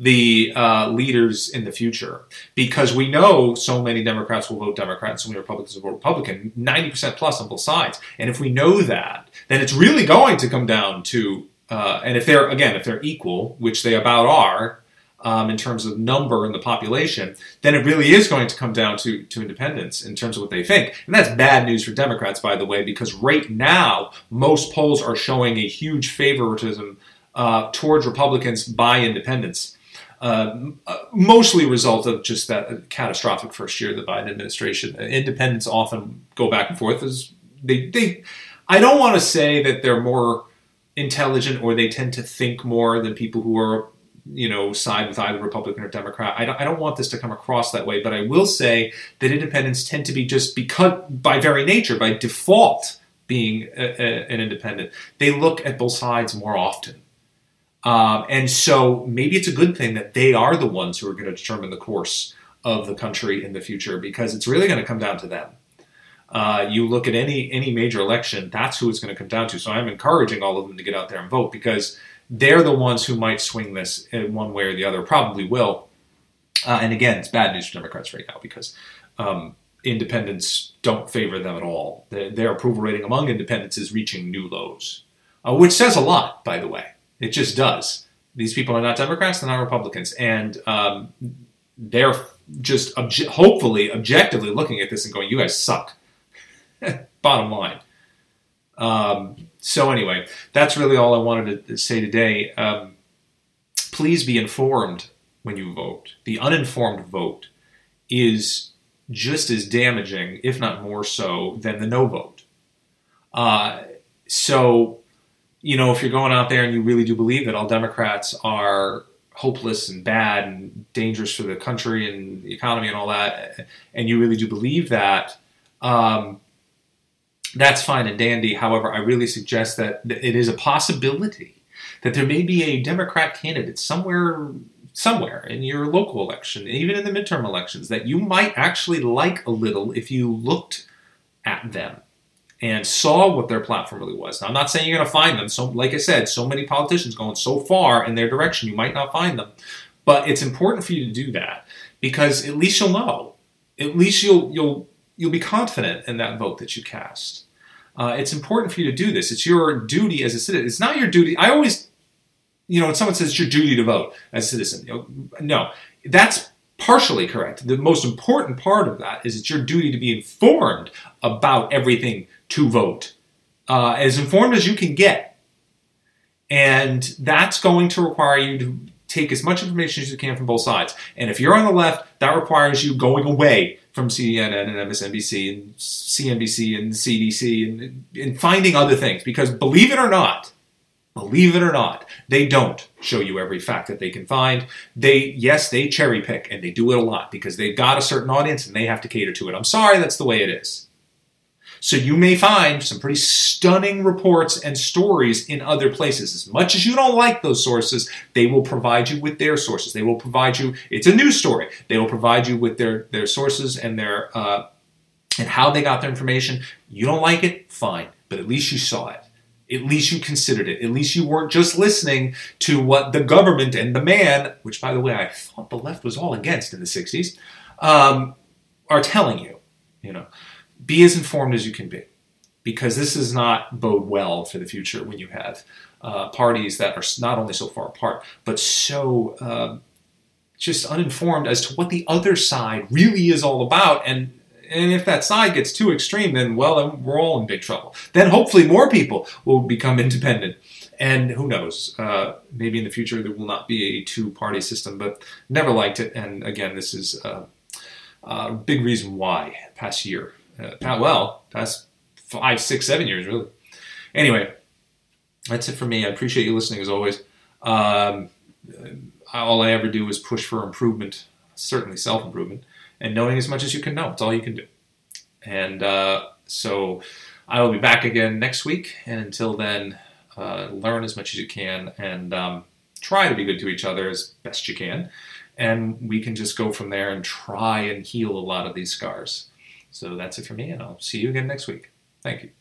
the 0.00 0.50
uh, 0.56 0.88
leaders 0.88 1.50
in 1.50 1.64
the 1.64 1.70
future 1.70 2.22
because 2.54 2.94
we 2.94 3.08
know 3.10 3.54
so 3.54 3.82
many 3.82 4.02
Democrats 4.02 4.48
will 4.48 4.58
vote 4.58 4.74
Democrat, 4.74 5.10
and 5.10 5.20
so 5.20 5.28
many 5.28 5.38
Republicans 5.38 5.74
will 5.74 5.82
vote 5.82 5.96
Republican, 5.96 6.52
90% 6.58 7.16
plus 7.16 7.40
on 7.40 7.48
both 7.48 7.60
sides. 7.60 8.00
And 8.18 8.30
if 8.30 8.40
we 8.40 8.48
know 8.48 8.80
that, 8.80 9.28
then 9.48 9.60
it's 9.60 9.74
really 9.74 10.06
going 10.06 10.38
to 10.38 10.48
come 10.48 10.64
down 10.64 11.02
to, 11.04 11.46
uh, 11.70 12.00
and 12.04 12.16
if 12.16 12.26
they're, 12.26 12.48
again, 12.48 12.76
if 12.76 12.84
they're 12.84 13.02
equal, 13.02 13.56
which 13.58 13.82
they 13.82 13.94
about 13.94 14.26
are 14.26 14.80
um, 15.22 15.50
in 15.50 15.56
terms 15.56 15.86
of 15.86 15.98
number 15.98 16.46
in 16.46 16.52
the 16.52 16.58
population, 16.58 17.36
then 17.62 17.74
it 17.74 17.84
really 17.84 18.12
is 18.12 18.28
going 18.28 18.48
to 18.48 18.56
come 18.56 18.72
down 18.72 18.96
to, 18.98 19.22
to 19.24 19.42
independents 19.42 20.04
in 20.04 20.16
terms 20.16 20.36
of 20.36 20.40
what 20.42 20.50
they 20.50 20.64
think. 20.64 21.02
And 21.06 21.14
that's 21.14 21.28
bad 21.36 21.66
news 21.66 21.84
for 21.84 21.92
Democrats, 21.92 22.40
by 22.40 22.56
the 22.56 22.66
way, 22.66 22.82
because 22.82 23.14
right 23.14 23.48
now, 23.50 24.12
most 24.30 24.72
polls 24.72 25.02
are 25.02 25.16
showing 25.16 25.58
a 25.58 25.68
huge 25.68 26.10
favoritism 26.10 26.98
uh, 27.34 27.70
towards 27.72 28.06
Republicans 28.06 28.64
by 28.64 29.00
independents. 29.00 29.76
Uh, 30.20 30.72
mostly 31.12 31.64
a 31.64 31.68
result 31.68 32.06
of 32.06 32.22
just 32.22 32.46
that 32.48 32.90
catastrophic 32.90 33.54
first 33.54 33.80
year 33.80 33.90
of 33.90 33.96
the 33.96 34.02
Biden 34.02 34.28
administration. 34.28 34.94
Independents 34.96 35.66
often 35.66 36.26
go 36.34 36.50
back 36.50 36.68
and 36.68 36.78
forth 36.78 37.02
as 37.02 37.32
they, 37.62 37.88
they 37.88 38.22
I 38.68 38.80
don't 38.80 38.98
want 38.98 39.14
to 39.14 39.20
say 39.20 39.62
that 39.62 39.82
they're 39.82 40.02
more 40.02 40.44
intelligent 40.96 41.62
or 41.62 41.74
they 41.74 41.88
tend 41.88 42.12
to 42.14 42.22
think 42.22 42.64
more 42.64 43.02
than 43.02 43.14
people 43.14 43.42
who 43.42 43.58
are 43.58 43.88
you 44.32 44.48
know 44.48 44.72
side 44.72 45.08
with 45.08 45.18
either 45.18 45.38
Republican 45.38 45.82
or 45.82 45.88
Democrat. 45.88 46.34
I 46.36 46.44
don't, 46.44 46.60
I 46.60 46.64
don't 46.64 46.78
want 46.78 46.96
this 46.96 47.08
to 47.08 47.18
come 47.18 47.32
across 47.32 47.72
that 47.72 47.86
way, 47.86 48.02
but 48.02 48.12
I 48.12 48.22
will 48.22 48.46
say 48.46 48.92
that 49.18 49.32
independents 49.32 49.84
tend 49.84 50.06
to 50.06 50.12
be 50.12 50.24
just 50.24 50.54
because 50.54 51.02
by 51.08 51.40
very 51.40 51.64
nature, 51.64 51.98
by 51.98 52.12
default, 52.14 53.00
being 53.26 53.68
a, 53.76 54.02
a, 54.02 54.26
an 54.28 54.40
independent, 54.40 54.90
they 55.18 55.30
look 55.30 55.64
at 55.64 55.78
both 55.78 55.92
sides 55.92 56.34
more 56.34 56.56
often. 56.56 57.00
Um, 57.84 58.26
and 58.28 58.50
so 58.50 59.06
maybe 59.06 59.36
it's 59.36 59.48
a 59.48 59.52
good 59.52 59.76
thing 59.76 59.94
that 59.94 60.14
they 60.14 60.34
are 60.34 60.56
the 60.56 60.66
ones 60.66 60.98
who 60.98 61.08
are 61.08 61.14
going 61.14 61.26
to 61.26 61.34
determine 61.34 61.70
the 61.70 61.76
course 61.76 62.34
of 62.64 62.86
the 62.86 62.94
country 62.94 63.44
in 63.44 63.52
the 63.52 63.60
future 63.60 63.98
because 63.98 64.34
it's 64.34 64.46
really 64.46 64.66
going 64.66 64.80
to 64.80 64.86
come 64.86 64.98
down 64.98 65.16
to 65.18 65.26
them. 65.26 65.48
Uh, 66.30 66.66
you 66.68 66.88
look 66.88 67.08
at 67.08 67.14
any 67.14 67.50
any 67.52 67.72
major 67.72 68.00
election, 68.00 68.50
that's 68.50 68.78
who 68.78 68.88
it's 68.88 69.00
going 69.00 69.14
to 69.14 69.18
come 69.18 69.28
down 69.28 69.48
to. 69.48 69.58
So 69.58 69.72
I'm 69.72 69.88
encouraging 69.88 70.42
all 70.42 70.58
of 70.58 70.68
them 70.68 70.76
to 70.76 70.84
get 70.84 70.94
out 70.94 71.08
there 71.08 71.20
and 71.20 71.28
vote 71.28 71.50
because 71.50 71.98
they're 72.28 72.62
the 72.62 72.72
ones 72.72 73.04
who 73.04 73.16
might 73.16 73.40
swing 73.40 73.74
this 73.74 74.06
in 74.12 74.32
one 74.32 74.52
way 74.52 74.64
or 74.64 74.74
the 74.74 74.84
other. 74.84 75.02
Probably 75.02 75.44
will. 75.44 75.88
Uh, 76.66 76.78
and 76.82 76.92
again, 76.92 77.18
it's 77.18 77.28
bad 77.28 77.52
news 77.52 77.68
for 77.68 77.74
Democrats 77.74 78.14
right 78.14 78.24
now 78.28 78.36
because 78.40 78.76
um, 79.18 79.56
independents 79.84 80.72
don't 80.82 81.10
favor 81.10 81.38
them 81.38 81.56
at 81.56 81.62
all. 81.62 82.06
Their, 82.10 82.30
their, 82.30 82.52
approval 82.52 82.82
rating 82.82 83.04
among 83.04 83.28
independents 83.28 83.78
is 83.78 83.92
reaching 83.92 84.30
new 84.30 84.48
lows, 84.48 85.04
uh, 85.46 85.54
which 85.54 85.72
says 85.72 85.96
a 85.96 86.00
lot, 86.00 86.44
by 86.44 86.58
the 86.58 86.68
way. 86.68 86.86
It 87.18 87.30
just 87.30 87.56
does. 87.56 88.06
These 88.34 88.54
people 88.54 88.76
are 88.76 88.80
not 88.80 88.96
Democrats, 88.96 89.40
they're 89.40 89.50
not 89.50 89.60
Republicans, 89.60 90.12
and 90.12 90.58
um, 90.66 91.12
they're 91.76 92.14
just 92.60 92.94
obje- 92.96 93.26
hopefully 93.26 93.92
objectively 93.92 94.50
looking 94.50 94.80
at 94.80 94.90
this 94.90 95.04
and 95.04 95.12
going, 95.12 95.28
"You 95.28 95.38
guys 95.38 95.58
suck." 95.58 95.96
Bottom 97.22 97.50
line. 97.50 97.80
Um, 98.78 99.36
so 99.58 99.90
anyway, 99.90 100.26
that's 100.52 100.76
really 100.76 100.96
all 100.96 101.14
I 101.14 101.18
wanted 101.18 101.66
to 101.66 101.76
say 101.76 102.00
today. 102.00 102.52
Um, 102.54 102.96
please 103.92 104.24
be 104.24 104.38
informed 104.38 105.10
when 105.42 105.56
you 105.56 105.72
vote, 105.74 106.14
the 106.24 106.38
uninformed 106.38 107.06
vote, 107.06 107.48
is 108.08 108.70
just 109.10 109.50
as 109.50 109.68
damaging, 109.68 110.40
if 110.44 110.58
not 110.58 110.82
more 110.82 111.04
so, 111.04 111.58
than 111.60 111.80
the 111.80 111.86
no 111.86 112.06
vote. 112.06 112.44
Uh, 113.32 113.82
so, 114.26 115.00
you 115.60 115.76
know, 115.76 115.92
if 115.92 116.02
you're 116.02 116.10
going 116.10 116.32
out 116.32 116.48
there 116.48 116.64
and 116.64 116.72
you 116.72 116.82
really 116.82 117.04
do 117.04 117.14
believe 117.14 117.46
that 117.46 117.54
all 117.54 117.66
Democrats 117.66 118.34
are 118.44 119.04
hopeless 119.34 119.88
and 119.88 120.04
bad 120.04 120.44
and 120.44 120.92
dangerous 120.92 121.34
for 121.34 121.42
the 121.42 121.56
country 121.56 122.12
and 122.12 122.42
the 122.42 122.52
economy 122.52 122.88
and 122.88 122.96
all 122.96 123.08
that, 123.08 123.66
and 123.94 124.08
you 124.08 124.20
really 124.20 124.36
do 124.36 124.46
believe 124.46 124.88
that, 124.90 125.36
um, 125.82 126.40
that's 127.54 127.82
fine 127.82 128.06
and 128.06 128.18
dandy. 128.18 128.54
However, 128.54 128.92
I 128.92 128.98
really 128.98 129.26
suggest 129.26 129.76
that 129.76 130.02
it 130.04 130.36
is 130.36 130.48
a 130.48 130.52
possibility 130.52 131.62
that 132.02 132.14
there 132.14 132.26
may 132.26 132.42
be 132.42 132.62
a 132.62 132.82
Democrat 132.82 133.34
candidate 133.34 133.78
somewhere 133.78 134.50
somewhere 134.92 135.44
in 135.44 135.62
your 135.62 135.86
local 135.86 136.20
election, 136.20 136.66
even 136.66 136.96
in 136.96 137.04
the 137.04 137.10
midterm 137.10 137.44
elections, 137.44 137.88
that 137.88 138.06
you 138.06 138.18
might 138.18 138.52
actually 138.56 139.00
like 139.00 139.46
a 139.46 139.50
little 139.50 139.92
if 139.92 140.10
you 140.10 140.30
looked 140.32 140.88
at 141.44 141.72
them 141.72 141.96
and 142.60 142.86
saw 142.86 143.34
what 143.34 143.48
their 143.48 143.60
platform 143.60 144.02
really 144.02 144.16
was. 144.16 144.40
Now, 144.40 144.48
I'm 144.48 144.54
not 144.54 144.70
saying 144.70 144.88
you're 144.88 144.98
going 144.98 145.06
to 145.06 145.12
find 145.12 145.38
them. 145.38 145.48
So, 145.48 145.66
like 145.66 145.94
I 145.94 145.96
said, 145.96 146.28
so 146.28 146.46
many 146.46 146.66
politicians 146.66 147.14
going 147.14 147.36
so 147.36 147.60
far 147.60 148.04
in 148.04 148.14
their 148.14 148.28
direction, 148.28 148.68
you 148.68 148.76
might 148.76 148.92
not 148.92 149.12
find 149.12 149.38
them. 149.38 149.50
But 150.04 150.28
it's 150.28 150.42
important 150.42 150.84
for 150.84 150.92
you 150.92 151.06
to 151.06 151.12
do 151.12 151.32
that 151.32 151.66
because 152.00 152.46
at 152.46 152.56
least 152.56 152.80
you'll 152.80 152.90
know. 152.90 153.34
At 153.78 153.96
least 153.96 154.22
you'll 154.22 154.52
you'll 154.52 154.88
you'll 155.20 155.30
be 155.30 155.40
confident 155.40 156.08
in 156.08 156.16
that 156.16 156.38
vote 156.38 156.58
that 156.58 156.76
you 156.76 156.82
cast. 156.82 157.44
Uh, 157.96 158.14
it's 158.18 158.32
important 158.32 158.72
for 158.72 158.80
you 158.80 158.90
to 158.90 158.96
do 158.96 159.12
this. 159.12 159.30
It's 159.30 159.44
your 159.44 159.78
duty 159.78 160.24
as 160.24 160.34
a 160.34 160.40
citizen. 160.40 160.66
It's 160.66 160.80
not 160.80 160.96
your 160.96 161.08
duty. 161.08 161.36
I 161.36 161.50
always 161.50 161.90
you 162.70 162.78
know, 162.80 162.86
when 162.86 162.94
someone 162.94 163.16
says 163.16 163.30
it's 163.30 163.38
your 163.38 163.48
duty 163.48 163.74
to 163.74 163.82
vote 163.82 164.14
as 164.32 164.44
a 164.44 164.48
citizen, 164.48 164.86
you 164.86 164.94
know, 164.94 165.06
no, 165.40 165.70
that's 166.04 166.50
partially 166.78 167.26
correct. 167.26 167.66
The 167.66 167.76
most 167.76 168.04
important 168.04 168.58
part 168.58 168.86
of 168.86 168.98
that 169.00 169.26
is 169.26 169.36
it's 169.36 169.50
your 169.50 169.64
duty 169.64 169.90
to 169.90 169.98
be 169.98 170.16
informed 170.16 170.92
about 171.20 171.72
everything 171.72 172.28
to 172.50 172.68
vote, 172.68 173.14
uh, 173.68 173.94
as 173.98 174.20
informed 174.20 174.54
as 174.54 174.68
you 174.68 174.76
can 174.76 174.94
get. 174.94 175.36
And 176.48 177.02
that's 177.18 177.60
going 177.60 177.88
to 177.88 178.02
require 178.02 178.38
you 178.38 178.58
to 178.60 178.78
take 179.08 179.32
as 179.32 179.42
much 179.42 179.64
information 179.64 180.04
as 180.04 180.12
you 180.12 180.16
can 180.16 180.36
from 180.36 180.46
both 180.46 180.60
sides. 180.60 180.94
And 181.16 181.28
if 181.28 181.40
you're 181.40 181.54
on 181.54 181.64
the 181.64 181.72
left, 181.72 182.20
that 182.20 182.36
requires 182.36 182.84
you 182.84 182.94
going 182.94 183.26
away 183.26 183.79
from 184.00 184.08
CNN 184.08 184.52
and 184.52 184.90
MSNBC 184.90 185.52
and 185.52 185.76
CNBC 185.76 186.78
and 186.78 186.92
CDC 186.92 187.68
and, 187.68 188.04
and 188.16 188.40
finding 188.40 188.74
other 188.74 188.96
things. 188.96 189.22
Because 189.22 189.50
believe 189.50 189.92
it 189.92 189.98
or 189.98 190.08
not, 190.08 190.52
Believe 191.14 191.56
it 191.56 191.62
or 191.62 191.72
not, 191.72 192.06
they 192.28 192.46
don't 192.46 192.88
show 193.00 193.18
you 193.18 193.40
every 193.40 193.58
fact 193.58 193.88
that 193.88 193.98
they 193.98 194.10
can 194.10 194.26
find. 194.26 194.66
They, 194.94 195.32
yes, 195.36 195.68
they 195.68 195.88
cherry 195.88 196.22
pick 196.22 196.46
and 196.50 196.62
they 196.62 196.70
do 196.70 196.92
it 196.92 196.98
a 196.98 197.02
lot 197.02 197.32
because 197.32 197.56
they've 197.56 197.76
got 197.76 197.98
a 197.98 198.02
certain 198.02 198.30
audience 198.30 198.66
and 198.66 198.76
they 198.76 198.86
have 198.86 199.00
to 199.00 199.08
cater 199.08 199.32
to 199.32 199.48
it. 199.48 199.54
I'm 199.54 199.64
sorry, 199.64 199.98
that's 199.98 200.16
the 200.16 200.24
way 200.24 200.40
it 200.42 200.48
is. 200.48 200.86
So 201.80 201.96
you 201.96 202.16
may 202.16 202.36
find 202.36 202.82
some 202.82 203.00
pretty 203.00 203.16
stunning 203.16 204.04
reports 204.04 204.62
and 204.62 204.76
stories 204.76 205.46
in 205.46 205.62
other 205.62 205.90
places. 205.90 206.34
As 206.34 206.46
much 206.46 206.74
as 206.74 206.84
you 206.84 206.94
don't 206.94 207.16
like 207.16 207.42
those 207.42 207.64
sources, 207.64 208.08
they 208.34 208.46
will 208.46 208.62
provide 208.62 209.08
you 209.08 209.20
with 209.20 209.38
their 209.38 209.56
sources. 209.56 209.92
They 209.92 210.02
will 210.02 210.16
provide 210.16 210.58
you. 210.58 210.74
It's 210.90 211.06
a 211.06 211.14
news 211.14 211.38
story. 211.38 211.70
They 211.88 211.98
will 211.98 212.08
provide 212.08 212.46
you 212.46 212.56
with 212.56 212.78
their 212.78 213.08
their 213.10 213.26
sources 213.26 213.78
and 213.78 213.98
their 213.98 214.36
uh, 214.36 214.68
and 215.38 215.48
how 215.48 215.70
they 215.70 215.82
got 215.82 216.02
their 216.02 216.10
information. 216.10 216.62
You 216.88 217.06
don't 217.06 217.22
like 217.22 217.42
it, 217.42 217.72
fine, 217.72 218.08
but 218.28 218.38
at 218.38 218.46
least 218.46 218.72
you 218.72 218.78
saw 218.78 219.08
it. 219.08 219.24
At 219.72 219.82
least 219.82 220.12
you 220.12 220.18
considered 220.18 220.68
it. 220.68 220.82
At 220.82 220.90
least 220.90 221.14
you 221.14 221.26
weren't 221.26 221.52
just 221.52 221.78
listening 221.78 222.34
to 222.60 222.82
what 222.82 223.12
the 223.12 223.22
government 223.22 223.74
and 223.74 223.94
the 223.94 224.02
man, 224.02 224.54
which 224.62 224.80
by 224.80 224.92
the 224.92 225.00
way 225.00 225.14
I 225.14 225.28
thought 225.28 225.70
the 225.70 225.78
left 225.78 226.02
was 226.02 226.16
all 226.16 226.34
against 226.34 226.74
in 226.74 226.80
the 226.80 226.86
60s, 226.86 227.38
um, 227.78 228.34
are 228.88 229.00
telling 229.00 229.38
you. 229.38 229.58
You 230.02 230.14
know, 230.14 230.26
be 230.84 231.02
as 231.02 231.16
informed 231.16 231.54
as 231.54 231.66
you 231.66 231.72
can 231.72 231.88
be, 231.88 232.04
because 232.62 232.96
this 232.96 233.14
does 233.14 233.34
not 233.34 233.80
bode 233.80 234.06
well 234.06 234.44
for 234.44 234.58
the 234.58 234.66
future 234.66 235.02
when 235.04 235.18
you 235.18 235.28
have 235.28 235.64
uh, 236.02 236.28
parties 236.30 236.78
that 236.78 236.96
are 236.96 237.02
not 237.20 237.38
only 237.38 237.52
so 237.52 237.66
far 237.68 237.88
apart 237.88 238.24
but 238.44 238.58
so 238.58 239.36
uh, 239.40 239.76
just 240.58 240.86
uninformed 240.86 241.46
as 241.46 241.66
to 241.66 241.74
what 241.74 241.90
the 241.90 242.04
other 242.08 242.36
side 242.36 242.86
really 242.90 243.28
is 243.28 243.42
all 243.42 243.62
about 243.66 244.02
and 244.06 244.32
and 244.70 244.92
if 244.92 245.04
that 245.04 245.24
side 245.24 245.54
gets 245.54 245.72
too 245.72 245.92
extreme, 245.92 246.32
then 246.32 246.54
well, 246.54 246.76
then 246.76 247.02
we're 247.02 247.20
all 247.20 247.40
in 247.40 247.46
big 247.46 247.60
trouble. 247.60 247.94
Then 248.12 248.30
hopefully 248.30 248.66
more 248.66 248.88
people 248.88 249.26
will 249.44 249.60
become 249.60 249.98
independent. 249.98 250.56
And 250.98 251.32
who 251.32 251.48
knows? 251.48 251.96
Uh, 251.98 252.34
maybe 252.52 252.78
in 252.78 252.84
the 252.84 252.90
future 252.90 253.20
there 253.20 253.32
will 253.32 253.46
not 253.46 253.66
be 253.66 253.98
a 253.98 254.04
two-party 254.04 254.60
system, 254.60 254.96
but 254.96 255.24
never 255.48 255.70
liked 255.70 255.98
it. 255.98 256.12
And 256.14 256.44
again, 256.44 256.76
this 256.76 256.94
is 256.94 257.20
a, 257.24 257.46
a 258.22 258.52
big 258.52 258.84
reason 258.84 259.16
why. 259.16 259.56
Past 259.74 260.04
year, 260.04 260.34
uh, 260.60 260.98
well, 261.00 261.44
past 261.50 261.86
five, 262.16 262.60
six, 262.60 262.86
seven 262.86 263.06
years, 263.06 263.26
really. 263.26 263.46
Anyway, 264.14 264.52
that's 265.48 265.68
it 265.68 265.72
for 265.72 265.86
me. 265.86 266.04
I 266.04 266.08
appreciate 266.08 266.44
you 266.44 266.54
listening 266.54 266.80
as 266.80 266.88
always. 266.88 267.22
Um, 267.62 268.30
all 269.32 269.62
I 269.62 269.70
ever 269.70 269.88
do 269.88 270.08
is 270.08 270.18
push 270.18 270.44
for 270.44 270.62
improvement, 270.64 271.26
certainly 271.54 271.96
self 271.96 272.24
improvement 272.24 272.64
and 273.00 273.14
knowing 273.14 273.38
as 273.38 273.48
much 273.48 273.64
as 273.64 273.72
you 273.72 273.80
can 273.80 273.94
know. 273.94 274.10
It's 274.10 274.22
all 274.22 274.34
you 274.34 274.42
can 274.42 274.54
do. 274.54 274.66
And 275.42 275.82
uh, 275.82 276.28
so 276.46 277.02
I 277.48 277.62
will 277.62 277.72
be 277.72 277.78
back 277.78 278.04
again 278.04 278.38
next 278.38 278.64
week. 278.64 278.94
And 279.06 279.20
until 279.20 279.56
then, 279.56 279.98
uh, 280.36 280.68
learn 280.70 281.02
as 281.02 281.16
much 281.16 281.34
as 281.34 281.40
you 281.40 281.48
can 281.48 281.92
and 281.98 282.34
um, 282.34 282.64
try 283.00 283.28
to 283.28 283.34
be 283.34 283.44
good 283.44 283.58
to 283.60 283.68
each 283.68 283.84
other 283.84 284.08
as 284.10 284.34
best 284.42 284.68
you 284.68 284.74
can. 284.74 285.10
And 285.56 286.08
we 286.08 286.20
can 286.20 286.34
just 286.34 286.56
go 286.56 286.72
from 286.72 286.90
there 286.90 287.10
and 287.10 287.24
try 287.24 287.80
and 287.80 288.04
heal 288.04 288.30
a 288.30 288.38
lot 288.38 288.66
of 288.66 288.74
these 288.74 288.92
scars. 288.92 289.48
So 289.90 290.16
that's 290.16 290.38
it 290.38 290.46
for 290.46 290.54
me, 290.54 290.70
and 290.70 290.82
I'll 290.82 291.00
see 291.00 291.18
you 291.18 291.30
again 291.30 291.46
next 291.46 291.66
week. 291.66 291.90
Thank 292.22 292.42
you. 292.42 292.59